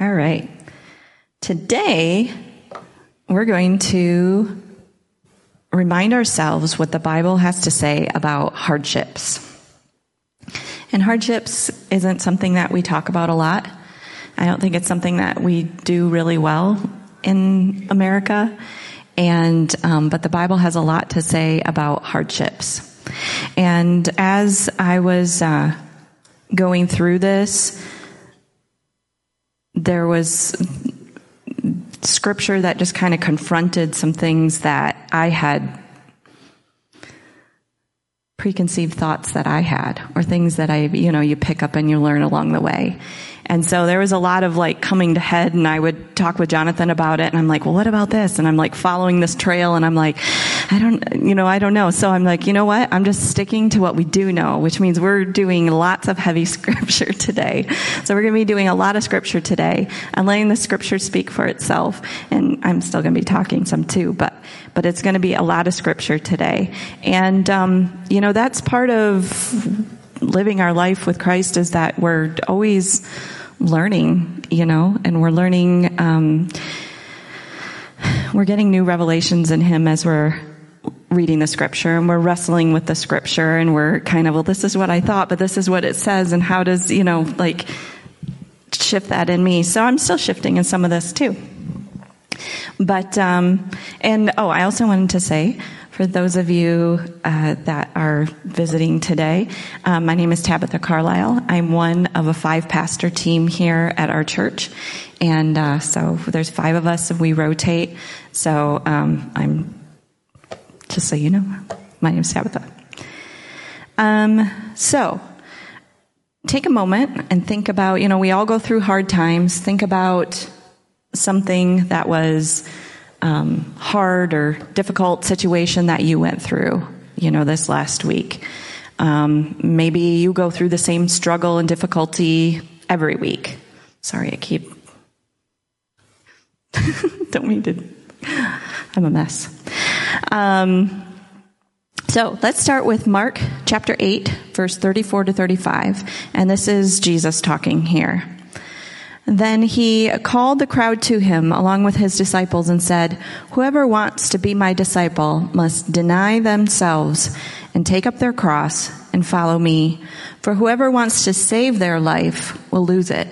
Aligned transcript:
All 0.00 0.14
right. 0.14 0.48
Today, 1.40 2.32
we're 3.28 3.46
going 3.46 3.80
to 3.80 4.62
remind 5.72 6.14
ourselves 6.14 6.78
what 6.78 6.92
the 6.92 7.00
Bible 7.00 7.36
has 7.36 7.62
to 7.62 7.72
say 7.72 8.08
about 8.14 8.54
hardships. 8.54 9.44
And 10.92 11.02
hardships 11.02 11.72
isn't 11.90 12.20
something 12.20 12.54
that 12.54 12.70
we 12.70 12.80
talk 12.80 13.08
about 13.08 13.28
a 13.28 13.34
lot. 13.34 13.68
I 14.36 14.46
don't 14.46 14.60
think 14.60 14.76
it's 14.76 14.86
something 14.86 15.16
that 15.16 15.42
we 15.42 15.64
do 15.64 16.08
really 16.10 16.38
well 16.38 16.80
in 17.24 17.88
America. 17.90 18.56
And, 19.16 19.74
um, 19.82 20.10
but 20.10 20.22
the 20.22 20.28
Bible 20.28 20.58
has 20.58 20.76
a 20.76 20.80
lot 20.80 21.10
to 21.10 21.22
say 21.22 21.60
about 21.66 22.04
hardships. 22.04 22.84
And 23.56 24.08
as 24.16 24.70
I 24.78 25.00
was, 25.00 25.42
uh, 25.42 25.74
going 26.54 26.86
through 26.86 27.18
this, 27.18 27.84
there 29.84 30.06
was 30.06 30.56
scripture 32.02 32.60
that 32.60 32.78
just 32.78 32.94
kind 32.94 33.14
of 33.14 33.20
confronted 33.20 33.94
some 33.94 34.12
things 34.12 34.60
that 34.60 35.08
I 35.12 35.28
had 35.28 35.82
preconceived 38.36 38.94
thoughts 38.94 39.32
that 39.32 39.46
I 39.46 39.60
had 39.60 40.00
or 40.14 40.22
things 40.22 40.56
that 40.56 40.70
I, 40.70 40.84
you 40.86 41.10
know, 41.10 41.20
you 41.20 41.36
pick 41.36 41.62
up 41.62 41.74
and 41.74 41.90
you 41.90 42.00
learn 42.00 42.22
along 42.22 42.52
the 42.52 42.60
way. 42.60 42.98
And 43.46 43.64
so 43.64 43.86
there 43.86 43.98
was 43.98 44.12
a 44.12 44.18
lot 44.18 44.44
of 44.44 44.56
like 44.56 44.80
coming 44.80 45.14
to 45.14 45.20
head 45.20 45.54
and 45.54 45.66
I 45.66 45.80
would 45.80 46.14
talk 46.14 46.38
with 46.38 46.48
Jonathan 46.48 46.90
about 46.90 47.18
it 47.18 47.24
and 47.24 47.36
I'm 47.36 47.48
like, 47.48 47.64
well, 47.64 47.74
what 47.74 47.86
about 47.86 48.10
this? 48.10 48.38
And 48.38 48.46
I'm 48.46 48.56
like 48.56 48.74
following 48.74 49.20
this 49.20 49.34
trail 49.34 49.74
and 49.74 49.84
I'm 49.84 49.94
like, 49.94 50.18
I 50.70 50.78
don't, 50.78 51.24
you 51.24 51.34
know, 51.34 51.46
I 51.46 51.58
don't 51.58 51.72
know. 51.72 51.90
So 51.90 52.10
I'm 52.10 52.24
like, 52.24 52.46
you 52.46 52.52
know 52.52 52.66
what? 52.66 52.92
I'm 52.92 53.04
just 53.04 53.30
sticking 53.30 53.70
to 53.70 53.80
what 53.80 53.96
we 53.96 54.04
do 54.04 54.32
know, 54.32 54.58
which 54.58 54.80
means 54.80 55.00
we're 55.00 55.24
doing 55.24 55.68
lots 55.68 56.08
of 56.08 56.18
heavy 56.18 56.44
scripture 56.56 57.12
today. 57.12 57.66
So 58.04 58.14
we're 58.14 58.22
going 58.22 58.34
to 58.34 58.40
be 58.40 58.44
doing 58.44 58.68
a 58.68 58.74
lot 58.74 58.94
of 58.94 59.02
scripture 59.02 59.40
today 59.40 59.88
and 60.12 60.26
letting 60.26 60.48
the 60.48 60.56
scripture 60.56 60.98
speak 60.98 61.30
for 61.30 61.46
itself. 61.46 62.02
And 62.30 62.60
I'm 62.64 62.82
still 62.82 63.00
going 63.00 63.14
to 63.14 63.20
be 63.20 63.24
talking 63.24 63.64
some 63.64 63.84
too, 63.84 64.12
but, 64.12 64.34
but 64.74 64.84
it's 64.84 65.00
going 65.00 65.14
to 65.14 65.20
be 65.20 65.32
a 65.32 65.42
lot 65.42 65.66
of 65.66 65.74
scripture 65.74 66.18
today. 66.18 66.74
And, 67.02 67.48
um, 67.48 68.04
you 68.10 68.20
know, 68.20 68.34
that's 68.34 68.60
part 68.60 68.90
of 68.90 70.22
living 70.22 70.60
our 70.60 70.74
life 70.74 71.06
with 71.06 71.18
Christ 71.18 71.56
is 71.56 71.70
that 71.70 71.98
we're 71.98 72.34
always 72.46 73.08
learning, 73.58 74.44
you 74.50 74.66
know, 74.66 74.98
and 75.02 75.22
we're 75.22 75.30
learning, 75.30 75.98
um, 75.98 76.48
we're 78.34 78.44
getting 78.44 78.70
new 78.70 78.84
revelations 78.84 79.50
in 79.50 79.62
Him 79.62 79.88
as 79.88 80.04
we're 80.04 80.38
reading 81.10 81.38
the 81.38 81.46
scripture 81.46 81.96
and 81.96 82.08
we're 82.08 82.18
wrestling 82.18 82.72
with 82.72 82.86
the 82.86 82.94
scripture 82.94 83.56
and 83.56 83.74
we're 83.74 84.00
kind 84.00 84.28
of, 84.28 84.34
well, 84.34 84.42
this 84.42 84.64
is 84.64 84.76
what 84.76 84.90
I 84.90 85.00
thought, 85.00 85.28
but 85.28 85.38
this 85.38 85.56
is 85.56 85.68
what 85.68 85.84
it 85.84 85.96
says 85.96 86.32
and 86.32 86.42
how 86.42 86.64
does, 86.64 86.90
you 86.90 87.04
know, 87.04 87.22
like 87.38 87.66
shift 88.72 89.08
that 89.08 89.30
in 89.30 89.42
me. 89.42 89.62
So 89.62 89.82
I'm 89.82 89.98
still 89.98 90.16
shifting 90.16 90.56
in 90.56 90.64
some 90.64 90.84
of 90.84 90.90
this 90.90 91.12
too. 91.12 91.36
But, 92.78 93.18
um, 93.18 93.70
and 94.00 94.32
oh, 94.38 94.48
I 94.48 94.64
also 94.64 94.86
wanted 94.86 95.10
to 95.10 95.20
say, 95.20 95.58
for 95.90 96.06
those 96.06 96.36
of 96.36 96.48
you 96.48 97.00
uh, 97.24 97.56
that 97.64 97.90
are 97.96 98.26
visiting 98.44 99.00
today, 99.00 99.48
um, 99.84 100.06
my 100.06 100.14
name 100.14 100.30
is 100.30 100.42
Tabitha 100.42 100.78
Carlisle. 100.78 101.44
I'm 101.48 101.72
one 101.72 102.06
of 102.14 102.28
a 102.28 102.34
five 102.34 102.68
pastor 102.68 103.10
team 103.10 103.48
here 103.48 103.92
at 103.96 104.08
our 104.08 104.22
church. 104.22 104.70
And 105.20 105.58
uh, 105.58 105.80
so 105.80 106.14
there's 106.28 106.50
five 106.50 106.76
of 106.76 106.86
us, 106.86 107.10
and 107.10 107.18
we 107.18 107.32
rotate. 107.32 107.96
So 108.30 108.80
um, 108.86 109.32
I'm, 109.34 109.77
just 110.88 111.08
so 111.08 111.16
you 111.16 111.30
know, 111.30 111.44
my 112.00 112.10
name 112.10 112.20
is 112.20 112.32
Tabitha. 112.32 112.64
Um, 113.96 114.50
so 114.74 115.20
take 116.46 116.66
a 116.66 116.70
moment 116.70 117.26
and 117.30 117.46
think 117.46 117.68
about, 117.68 117.96
you 117.96 118.08
know, 118.08 118.18
we 118.18 118.30
all 118.30 118.46
go 118.46 118.58
through 118.58 118.80
hard 118.80 119.08
times. 119.08 119.58
Think 119.58 119.82
about 119.82 120.48
something 121.14 121.88
that 121.88 122.08
was 122.08 122.68
um, 123.22 123.74
hard 123.78 124.34
or 124.34 124.54
difficult 124.74 125.24
situation 125.24 125.86
that 125.86 126.02
you 126.02 126.18
went 126.18 126.40
through, 126.40 126.86
you 127.16 127.30
know, 127.30 127.44
this 127.44 127.68
last 127.68 128.04
week. 128.04 128.44
Um, 128.98 129.56
maybe 129.62 130.00
you 130.00 130.32
go 130.32 130.50
through 130.50 130.70
the 130.70 130.78
same 130.78 131.08
struggle 131.08 131.58
and 131.58 131.68
difficulty 131.68 132.62
every 132.88 133.16
week. 133.16 133.58
Sorry, 134.00 134.32
I 134.32 134.36
keep. 134.36 134.72
Don't 137.30 137.46
mean 137.46 137.62
to. 137.64 137.82
I'm 138.96 139.04
a 139.04 139.10
mess. 139.10 139.54
Um, 140.30 141.04
so 142.08 142.38
let's 142.42 142.60
start 142.60 142.86
with 142.86 143.06
Mark 143.06 143.38
chapter 143.66 143.94
8, 143.98 144.28
verse 144.54 144.76
34 144.76 145.24
to 145.24 145.32
35. 145.32 146.10
And 146.32 146.48
this 146.48 146.66
is 146.66 147.00
Jesus 147.00 147.40
talking 147.40 147.82
here. 147.82 148.24
Then 149.26 149.60
he 149.60 150.10
called 150.22 150.58
the 150.58 150.66
crowd 150.66 151.02
to 151.02 151.18
him 151.18 151.52
along 151.52 151.84
with 151.84 151.96
his 151.96 152.16
disciples 152.16 152.70
and 152.70 152.82
said, 152.82 153.18
Whoever 153.52 153.86
wants 153.86 154.30
to 154.30 154.38
be 154.38 154.54
my 154.54 154.72
disciple 154.72 155.40
must 155.52 155.92
deny 155.92 156.40
themselves 156.40 157.36
and 157.74 157.86
take 157.86 158.06
up 158.06 158.18
their 158.18 158.32
cross 158.32 158.90
and 159.12 159.26
follow 159.26 159.58
me. 159.58 160.02
For 160.40 160.54
whoever 160.54 160.90
wants 160.90 161.24
to 161.24 161.34
save 161.34 161.78
their 161.78 162.00
life 162.00 162.56
will 162.72 162.86
lose 162.86 163.10
it, 163.10 163.28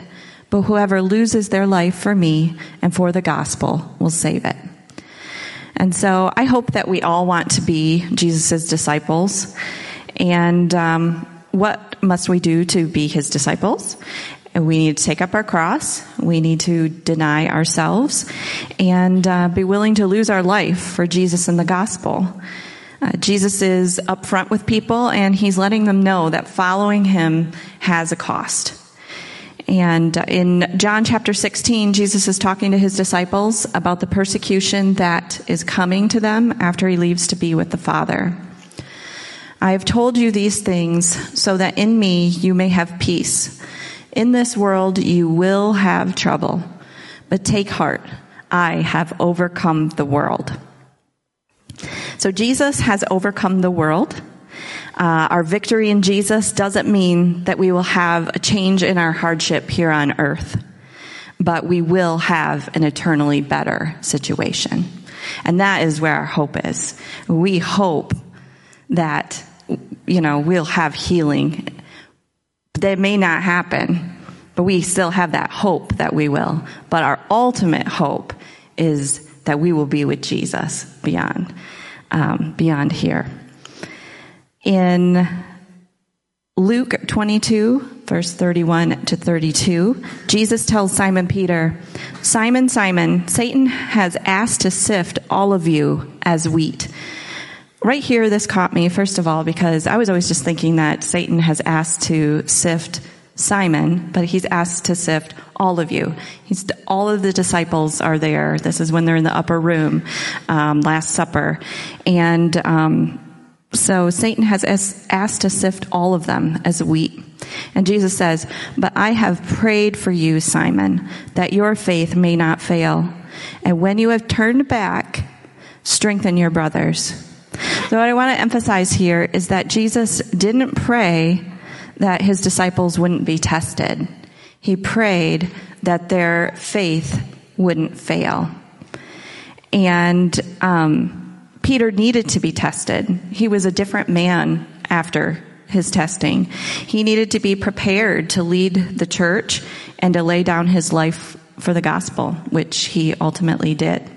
but 0.51 0.63
whoever 0.63 1.01
loses 1.01 1.49
their 1.49 1.67
life 1.67 1.95
for 1.95 2.15
me 2.15 2.59
and 2.83 2.95
for 2.95 3.11
the 3.11 3.23
gospel 3.23 3.97
will 3.99 4.11
save 4.11 4.45
it. 4.45 4.57
And 5.77 5.95
so 5.95 6.33
I 6.37 6.45
hope 6.45 6.73
that 6.73 6.89
we 6.89 7.03
all 7.03 7.27
want 7.27 7.53
to 7.53 7.61
be 7.61 8.07
Jesus' 8.15 8.69
disciples. 8.69 9.55
And 10.17 10.75
um, 10.75 11.27
what 11.53 12.03
must 12.03 12.29
we 12.29 12.41
do 12.41 12.65
to 12.67 12.87
be 12.87 13.07
his 13.09 13.31
disciples? 13.31 13.97
we 14.65 14.79
need 14.79 14.97
to 14.97 15.05
take 15.05 15.21
up 15.21 15.35
our 15.35 15.45
cross. 15.45 16.03
We 16.19 16.41
need 16.41 16.61
to 16.61 16.89
deny 16.89 17.49
ourselves 17.49 18.31
and 18.79 19.27
uh, 19.27 19.49
be 19.49 19.65
willing 19.65 19.97
to 19.97 20.07
lose 20.07 20.31
our 20.31 20.43
life 20.43 20.79
for 20.79 21.07
Jesus 21.07 21.49
and 21.49 21.59
the 21.59 21.65
gospel. 21.65 22.41
Uh, 23.03 23.13
Jesus 23.19 23.61
is 23.61 24.01
upfront 24.07 24.49
with 24.49 24.65
people 24.65 25.11
and 25.11 25.35
he's 25.35 25.59
letting 25.59 25.85
them 25.85 26.03
know 26.03 26.31
that 26.31 26.49
following 26.49 27.05
him 27.05 27.53
has 27.81 28.13
a 28.13 28.17
cost. 28.17 28.86
And 29.69 30.17
in 30.29 30.79
John 30.79 31.05
chapter 31.05 31.35
16, 31.35 31.93
Jesus 31.93 32.29
is 32.29 32.39
talking 32.39 32.71
to 32.71 32.79
his 32.79 32.97
disciples 32.97 33.67
about 33.75 33.99
the 33.99 34.07
persecution 34.07 34.95
that 34.95 35.41
is 35.49 35.65
coming 35.65 36.09
to 36.09 36.21
them 36.21 36.53
after 36.61 36.87
he 36.89 36.97
leaves 36.97 37.27
to 37.29 37.37
be 37.37 37.55
with 37.55 37.71
the 37.71 37.77
Father. 37.77 38.37
I 39.61 39.73
have 39.73 39.85
told 39.85 40.17
you 40.17 40.31
these 40.31 40.63
things 40.63 41.07
so 41.41 41.57
that 41.57 41.79
in 41.79 41.99
me 41.99 42.29
you 42.29 42.55
may 42.55 42.69
have 42.69 43.01
peace. 43.01 43.61
In 44.13 44.31
this 44.31 44.57
world 44.57 44.99
you 44.99 45.29
will 45.29 45.73
have 45.73 46.15
trouble, 46.15 46.63
but 47.29 47.45
take 47.45 47.69
heart. 47.69 48.03
I 48.51 48.77
have 48.77 49.19
overcome 49.19 49.89
the 49.91 50.05
world. 50.05 50.53
So 52.19 52.31
Jesus 52.31 52.81
has 52.81 53.03
overcome 53.11 53.61
the 53.61 53.71
world. 53.71 54.21
Uh, 54.97 55.29
our 55.31 55.43
victory 55.43 55.91
in 55.91 56.01
Jesus 56.01 56.53
doesn't 56.53 56.91
mean 56.91 57.45
that 57.45 57.59
we 57.59 57.71
will 57.71 57.83
have 57.83 58.29
a 58.29 58.39
change 58.39 58.83
in 58.83 58.97
our 58.97 59.13
hardship 59.13 59.69
here 59.69 59.91
on 59.91 60.19
earth, 60.19 60.63
but 61.39 61.67
we 61.67 61.83
will 61.83 62.17
have 62.17 62.75
an 62.75 62.83
eternally 62.83 63.43
better 63.43 63.95
situation. 64.01 64.85
And 65.45 65.61
that 65.61 65.83
is 65.83 66.01
where 66.01 66.15
our 66.15 66.25
hope 66.25 66.57
is. 66.65 66.99
We 67.29 67.59
hope 67.59 68.15
that, 68.91 69.45
you 70.07 70.21
know, 70.21 70.39
we'll 70.39 70.65
have 70.65 70.95
healing 70.95 71.69
that 72.75 72.99
may 72.99 73.17
not 73.17 73.43
happen, 73.43 74.17
but 74.55 74.63
we 74.63 74.81
still 74.81 75.11
have 75.11 75.33
that 75.33 75.51
hope 75.51 75.97
that 75.97 76.15
we 76.15 76.29
will. 76.29 76.63
But 76.89 77.03
our 77.03 77.21
ultimate 77.31 77.87
hope 77.87 78.33
is 78.79 79.27
that 79.45 79.61
we 79.61 79.73
will 79.73 79.87
be 79.87 80.05
with 80.05 80.23
Jesus 80.23 80.85
beyond, 81.03 81.55
um, 82.11 82.55
beyond 82.57 82.93
here. 82.93 83.31
In 84.67 85.29
Luke 86.57 87.07
22, 87.07 88.03
verse 88.05 88.33
31 88.33 89.05
to 89.07 89.17
32, 89.17 90.03
Jesus 90.27 90.67
tells 90.67 90.93
Simon 90.93 91.29
Peter, 91.29 91.79
Simon, 92.23 92.69
Simon, 92.69 93.29
Satan 93.29 93.67
has 93.67 94.17
asked 94.17 94.63
to 94.63 94.71
sift 94.73 95.21
all 95.31 95.53
of 95.53 95.69
you 95.69 96.13
as 96.23 96.49
wheat 96.49 96.89
right 97.87 98.03
here, 98.03 98.29
this 98.29 98.49
caught 98.49 98.73
me, 98.73 98.89
first 98.89 99.19
of 99.19 99.29
all, 99.29 99.45
because 99.45 99.87
I 99.87 99.97
was 99.97 100.09
always 100.09 100.27
just 100.27 100.45
thinking 100.45 100.77
that 100.77 101.05
Satan 101.05 101.39
has 101.39 101.61
asked 101.65 102.03
to 102.05 102.47
sift 102.49 103.01
Simon, 103.37 104.11
but 104.11 104.25
he's 104.25 104.45
asked 104.45 104.87
to 104.87 104.97
sift 104.97 105.35
all 105.55 105.79
of 105.79 105.93
you. 105.93 106.17
He's, 106.45 106.67
all 106.89 107.09
of 107.09 107.23
the 107.23 107.33
disciples 107.33 108.01
are 108.01 108.19
there. 108.19 108.59
This 108.59 108.81
is 108.81 108.91
when 108.91 109.05
they're 109.05 109.15
in 109.15 109.23
the 109.23 109.37
upper 109.37 109.61
room, 109.61 110.03
um, 110.49 110.81
Last 110.81 111.11
Supper. 111.11 111.61
And, 112.05 112.57
um, 112.67 113.26
so 113.77 114.11
Satan 114.11 114.45
has 114.45 114.65
asked 115.11 115.43
to 115.43 115.51
sift 115.51 115.87
all 115.93 116.15
of 116.15 116.27
them 116.27 116.61
as 116.65 116.83
wheat. 116.83 117.23
And 117.75 117.87
Jesus 117.87 118.17
says, 118.17 118.47
but 118.77 118.93
I 118.97 119.11
have 119.11 119.43
prayed 119.47 119.97
for 119.97 120.11
you, 120.11 120.41
Simon, 120.41 121.09
that 121.35 121.53
your 121.53 121.75
faith 121.75 122.17
may 122.17 122.37
not 122.37 122.61
fail. 122.61 123.09
And 123.63 123.81
when 123.81 123.99
you 123.99 124.09
have 124.11 124.27
turned 124.27 124.69
back, 124.69 125.29
strengthen 125.83 126.37
your 126.37 126.51
brothers. 126.51 127.15
So 127.89 127.99
what 127.99 128.09
I 128.09 128.15
want 128.15 128.35
to 128.35 128.41
emphasize 128.41 128.93
here 128.93 129.29
is 129.33 129.49
that 129.49 129.69
Jesus 129.69 130.19
didn't 130.19 130.75
pray 130.75 131.45
that 131.99 132.21
his 132.21 132.41
disciples 132.41 132.99
wouldn't 132.99 133.25
be 133.25 133.39
tested. 133.39 134.09
He 134.61 134.77
prayed 134.77 135.51
that 135.83 136.09
their 136.09 136.53
faith 136.57 137.23
wouldn't 137.57 137.97
fail. 137.97 138.51
And 139.73 140.39
um, 140.61 141.26
Peter 141.67 141.91
needed 141.91 142.29
to 142.29 142.39
be 142.39 142.53
tested. 142.53 143.07
He 143.33 143.49
was 143.49 143.65
a 143.65 143.73
different 143.73 144.09
man 144.09 144.69
after 144.89 145.43
his 145.67 145.91
testing. 145.91 146.45
He 146.45 147.03
needed 147.03 147.33
to 147.33 147.41
be 147.41 147.57
prepared 147.57 148.31
to 148.31 148.45
lead 148.45 148.75
the 148.75 149.05
church 149.05 149.65
and 149.99 150.15
to 150.15 150.23
lay 150.23 150.45
down 150.45 150.69
his 150.69 150.93
life 150.93 151.37
for 151.59 151.75
the 151.75 151.81
gospel, 151.81 152.35
which 152.51 152.85
he 152.85 153.15
ultimately 153.21 153.75
did. 153.75 154.09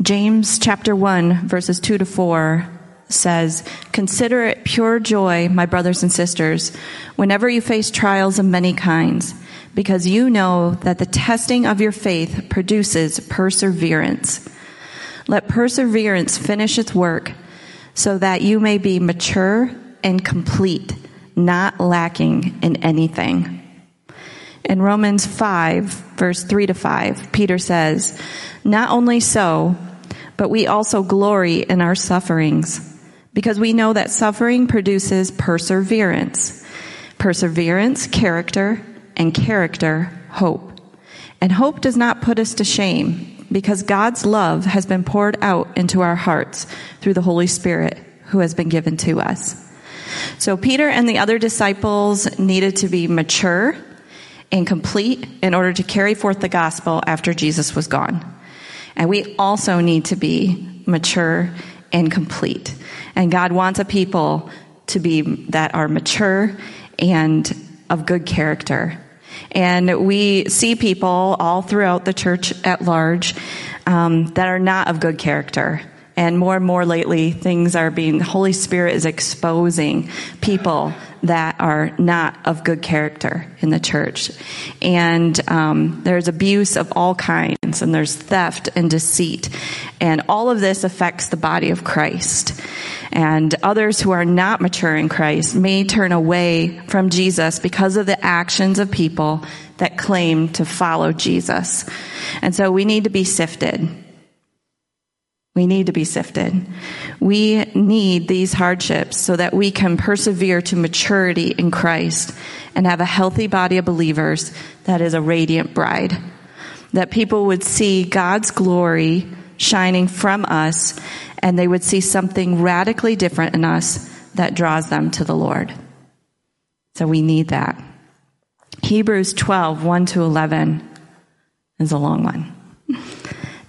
James 0.00 0.60
chapter 0.60 0.94
1 0.94 1.48
verses 1.48 1.80
2 1.80 1.98
to 1.98 2.04
4 2.04 2.64
says, 3.08 3.64
Consider 3.90 4.44
it 4.44 4.62
pure 4.62 5.00
joy, 5.00 5.48
my 5.48 5.66
brothers 5.66 6.04
and 6.04 6.12
sisters, 6.12 6.72
whenever 7.16 7.48
you 7.48 7.60
face 7.60 7.90
trials 7.90 8.38
of 8.38 8.46
many 8.46 8.74
kinds, 8.74 9.34
because 9.74 10.06
you 10.06 10.30
know 10.30 10.74
that 10.82 10.98
the 10.98 11.06
testing 11.06 11.66
of 11.66 11.80
your 11.80 11.90
faith 11.90 12.46
produces 12.48 13.18
perseverance. 13.18 14.48
Let 15.26 15.48
perseverance 15.48 16.36
finish 16.36 16.78
its 16.78 16.94
work 16.94 17.32
so 17.94 18.18
that 18.18 18.42
you 18.42 18.60
may 18.60 18.78
be 18.78 18.98
mature 19.00 19.70
and 20.02 20.22
complete, 20.22 20.92
not 21.34 21.80
lacking 21.80 22.58
in 22.62 22.76
anything. 22.76 23.62
In 24.64 24.82
Romans 24.82 25.26
5, 25.26 25.84
verse 26.16 26.44
3 26.44 26.66
to 26.66 26.74
5, 26.74 27.32
Peter 27.32 27.58
says, 27.58 28.20
Not 28.64 28.90
only 28.90 29.20
so, 29.20 29.76
but 30.36 30.50
we 30.50 30.66
also 30.66 31.02
glory 31.02 31.60
in 31.60 31.80
our 31.80 31.94
sufferings 31.94 32.90
because 33.32 33.58
we 33.58 33.72
know 33.72 33.92
that 33.92 34.10
suffering 34.10 34.66
produces 34.66 35.30
perseverance. 35.30 36.64
Perseverance, 37.18 38.06
character, 38.06 38.84
and 39.16 39.34
character, 39.34 40.10
hope. 40.30 40.72
And 41.40 41.52
hope 41.52 41.80
does 41.80 41.96
not 41.96 42.22
put 42.22 42.38
us 42.38 42.54
to 42.54 42.64
shame 42.64 43.33
because 43.54 43.84
God's 43.84 44.26
love 44.26 44.64
has 44.64 44.84
been 44.84 45.04
poured 45.04 45.38
out 45.40 45.78
into 45.78 46.00
our 46.00 46.16
hearts 46.16 46.66
through 47.00 47.14
the 47.14 47.22
Holy 47.22 47.46
Spirit 47.46 47.96
who 48.24 48.40
has 48.40 48.52
been 48.52 48.68
given 48.68 48.96
to 48.96 49.20
us. 49.20 49.54
So 50.38 50.56
Peter 50.56 50.88
and 50.88 51.08
the 51.08 51.18
other 51.18 51.38
disciples 51.38 52.36
needed 52.36 52.74
to 52.78 52.88
be 52.88 53.06
mature 53.06 53.76
and 54.50 54.66
complete 54.66 55.28
in 55.40 55.54
order 55.54 55.72
to 55.72 55.84
carry 55.84 56.14
forth 56.14 56.40
the 56.40 56.48
gospel 56.48 57.00
after 57.06 57.32
Jesus 57.32 57.76
was 57.76 57.86
gone. 57.86 58.24
And 58.96 59.08
we 59.08 59.36
also 59.36 59.78
need 59.78 60.06
to 60.06 60.16
be 60.16 60.82
mature 60.84 61.54
and 61.92 62.10
complete. 62.10 62.74
And 63.14 63.30
God 63.30 63.52
wants 63.52 63.78
a 63.78 63.84
people 63.84 64.50
to 64.88 64.98
be 64.98 65.22
that 65.50 65.76
are 65.76 65.86
mature 65.86 66.56
and 66.98 67.54
of 67.88 68.04
good 68.04 68.26
character. 68.26 68.98
And 69.54 70.04
we 70.04 70.48
see 70.48 70.74
people 70.74 71.36
all 71.38 71.62
throughout 71.62 72.04
the 72.04 72.12
church 72.12 72.52
at 72.64 72.82
large 72.82 73.34
um, 73.86 74.26
that 74.34 74.48
are 74.48 74.58
not 74.58 74.88
of 74.88 75.00
good 75.00 75.18
character. 75.18 75.80
And 76.16 76.38
more 76.38 76.56
and 76.56 76.64
more 76.64 76.86
lately, 76.86 77.32
things 77.32 77.74
are 77.74 77.90
being, 77.90 78.18
the 78.18 78.24
Holy 78.24 78.52
Spirit 78.52 78.94
is 78.94 79.04
exposing 79.04 80.10
people 80.40 80.92
that 81.24 81.56
are 81.58 81.90
not 81.98 82.36
of 82.44 82.62
good 82.62 82.82
character 82.82 83.46
in 83.60 83.70
the 83.70 83.80
church. 83.80 84.30
And 84.80 85.40
um, 85.50 86.02
there's 86.04 86.28
abuse 86.28 86.76
of 86.76 86.92
all 86.92 87.14
kinds, 87.14 87.82
and 87.82 87.92
there's 87.94 88.14
theft 88.14 88.68
and 88.76 88.90
deceit. 88.90 89.48
And 90.00 90.22
all 90.28 90.50
of 90.50 90.60
this 90.60 90.84
affects 90.84 91.28
the 91.28 91.36
body 91.36 91.70
of 91.70 91.82
Christ. 91.82 92.60
And 93.10 93.54
others 93.62 94.00
who 94.00 94.10
are 94.10 94.24
not 94.24 94.60
mature 94.60 94.94
in 94.94 95.08
Christ 95.08 95.56
may 95.56 95.84
turn 95.84 96.12
away 96.12 96.80
from 96.88 97.10
Jesus 97.10 97.58
because 97.58 97.96
of 97.96 98.06
the 98.06 98.24
actions 98.24 98.78
of 98.78 98.90
people 98.90 99.44
that 99.78 99.98
claim 99.98 100.48
to 100.50 100.64
follow 100.64 101.12
Jesus. 101.12 101.88
And 102.42 102.54
so 102.54 102.70
we 102.70 102.84
need 102.84 103.04
to 103.04 103.10
be 103.10 103.24
sifted. 103.24 104.03
We 105.54 105.68
need 105.68 105.86
to 105.86 105.92
be 105.92 106.04
sifted. 106.04 106.66
We 107.20 107.64
need 107.74 108.26
these 108.26 108.52
hardships 108.52 109.18
so 109.18 109.36
that 109.36 109.54
we 109.54 109.70
can 109.70 109.96
persevere 109.96 110.60
to 110.62 110.76
maturity 110.76 111.48
in 111.48 111.70
Christ 111.70 112.34
and 112.74 112.86
have 112.86 113.00
a 113.00 113.04
healthy 113.04 113.46
body 113.46 113.78
of 113.78 113.84
believers 113.84 114.52
that 114.84 115.00
is 115.00 115.14
a 115.14 115.22
radiant 115.22 115.72
bride. 115.72 116.16
That 116.92 117.12
people 117.12 117.46
would 117.46 117.62
see 117.62 118.02
God's 118.02 118.50
glory 118.50 119.28
shining 119.56 120.08
from 120.08 120.44
us 120.44 120.98
and 121.38 121.56
they 121.56 121.68
would 121.68 121.84
see 121.84 122.00
something 122.00 122.60
radically 122.60 123.14
different 123.14 123.54
in 123.54 123.64
us 123.64 124.10
that 124.34 124.54
draws 124.54 124.88
them 124.88 125.12
to 125.12 125.24
the 125.24 125.36
Lord. 125.36 125.72
So 126.96 127.06
we 127.06 127.22
need 127.22 127.48
that. 127.48 127.80
Hebrews 128.82 129.34
12, 129.34 129.84
1 129.84 130.06
to 130.06 130.22
11 130.22 130.88
is 131.78 131.92
a 131.92 131.98
long 131.98 132.24
one. 132.24 132.54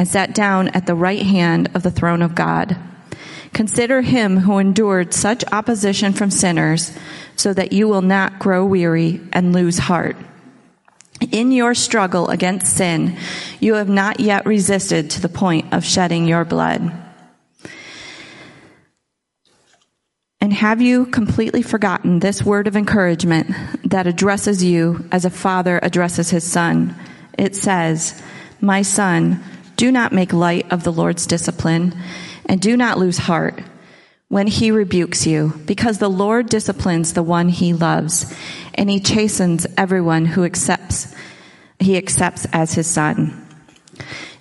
and 0.00 0.08
sat 0.08 0.34
down 0.34 0.68
at 0.68 0.86
the 0.86 0.94
right 0.94 1.20
hand 1.20 1.68
of 1.74 1.82
the 1.82 1.90
throne 1.90 2.22
of 2.22 2.34
God. 2.34 2.74
Consider 3.52 4.00
him 4.00 4.38
who 4.38 4.56
endured 4.56 5.12
such 5.12 5.44
opposition 5.52 6.14
from 6.14 6.30
sinners 6.30 6.96
so 7.36 7.52
that 7.52 7.74
you 7.74 7.86
will 7.86 8.00
not 8.00 8.38
grow 8.38 8.64
weary 8.64 9.20
and 9.34 9.52
lose 9.52 9.76
heart. 9.76 10.16
In 11.30 11.52
your 11.52 11.74
struggle 11.74 12.30
against 12.30 12.74
sin, 12.74 13.18
you 13.60 13.74
have 13.74 13.90
not 13.90 14.20
yet 14.20 14.46
resisted 14.46 15.10
to 15.10 15.20
the 15.20 15.28
point 15.28 15.70
of 15.74 15.84
shedding 15.84 16.26
your 16.26 16.46
blood. 16.46 16.90
And 20.40 20.50
have 20.54 20.80
you 20.80 21.04
completely 21.04 21.60
forgotten 21.60 22.20
this 22.20 22.42
word 22.42 22.66
of 22.66 22.74
encouragement 22.74 23.54
that 23.90 24.06
addresses 24.06 24.64
you 24.64 25.06
as 25.12 25.26
a 25.26 25.30
father 25.30 25.78
addresses 25.82 26.30
his 26.30 26.50
son? 26.50 26.96
It 27.36 27.54
says, 27.54 28.22
My 28.62 28.80
son, 28.80 29.44
do 29.80 29.90
not 29.90 30.12
make 30.12 30.34
light 30.34 30.70
of 30.70 30.84
the 30.84 30.92
Lord's 30.92 31.26
discipline, 31.26 31.94
and 32.44 32.60
do 32.60 32.76
not 32.76 32.98
lose 32.98 33.16
heart 33.16 33.62
when 34.28 34.46
he 34.46 34.70
rebukes 34.70 35.26
you, 35.26 35.58
because 35.64 35.96
the 35.96 36.10
Lord 36.10 36.50
disciplines 36.50 37.14
the 37.14 37.22
one 37.22 37.48
he 37.48 37.72
loves, 37.72 38.30
and 38.74 38.90
he 38.90 39.00
chastens 39.00 39.66
everyone 39.78 40.26
who 40.26 40.44
accepts, 40.44 41.14
he 41.78 41.96
accepts 41.96 42.46
as 42.52 42.74
his 42.74 42.88
son. 42.88 43.48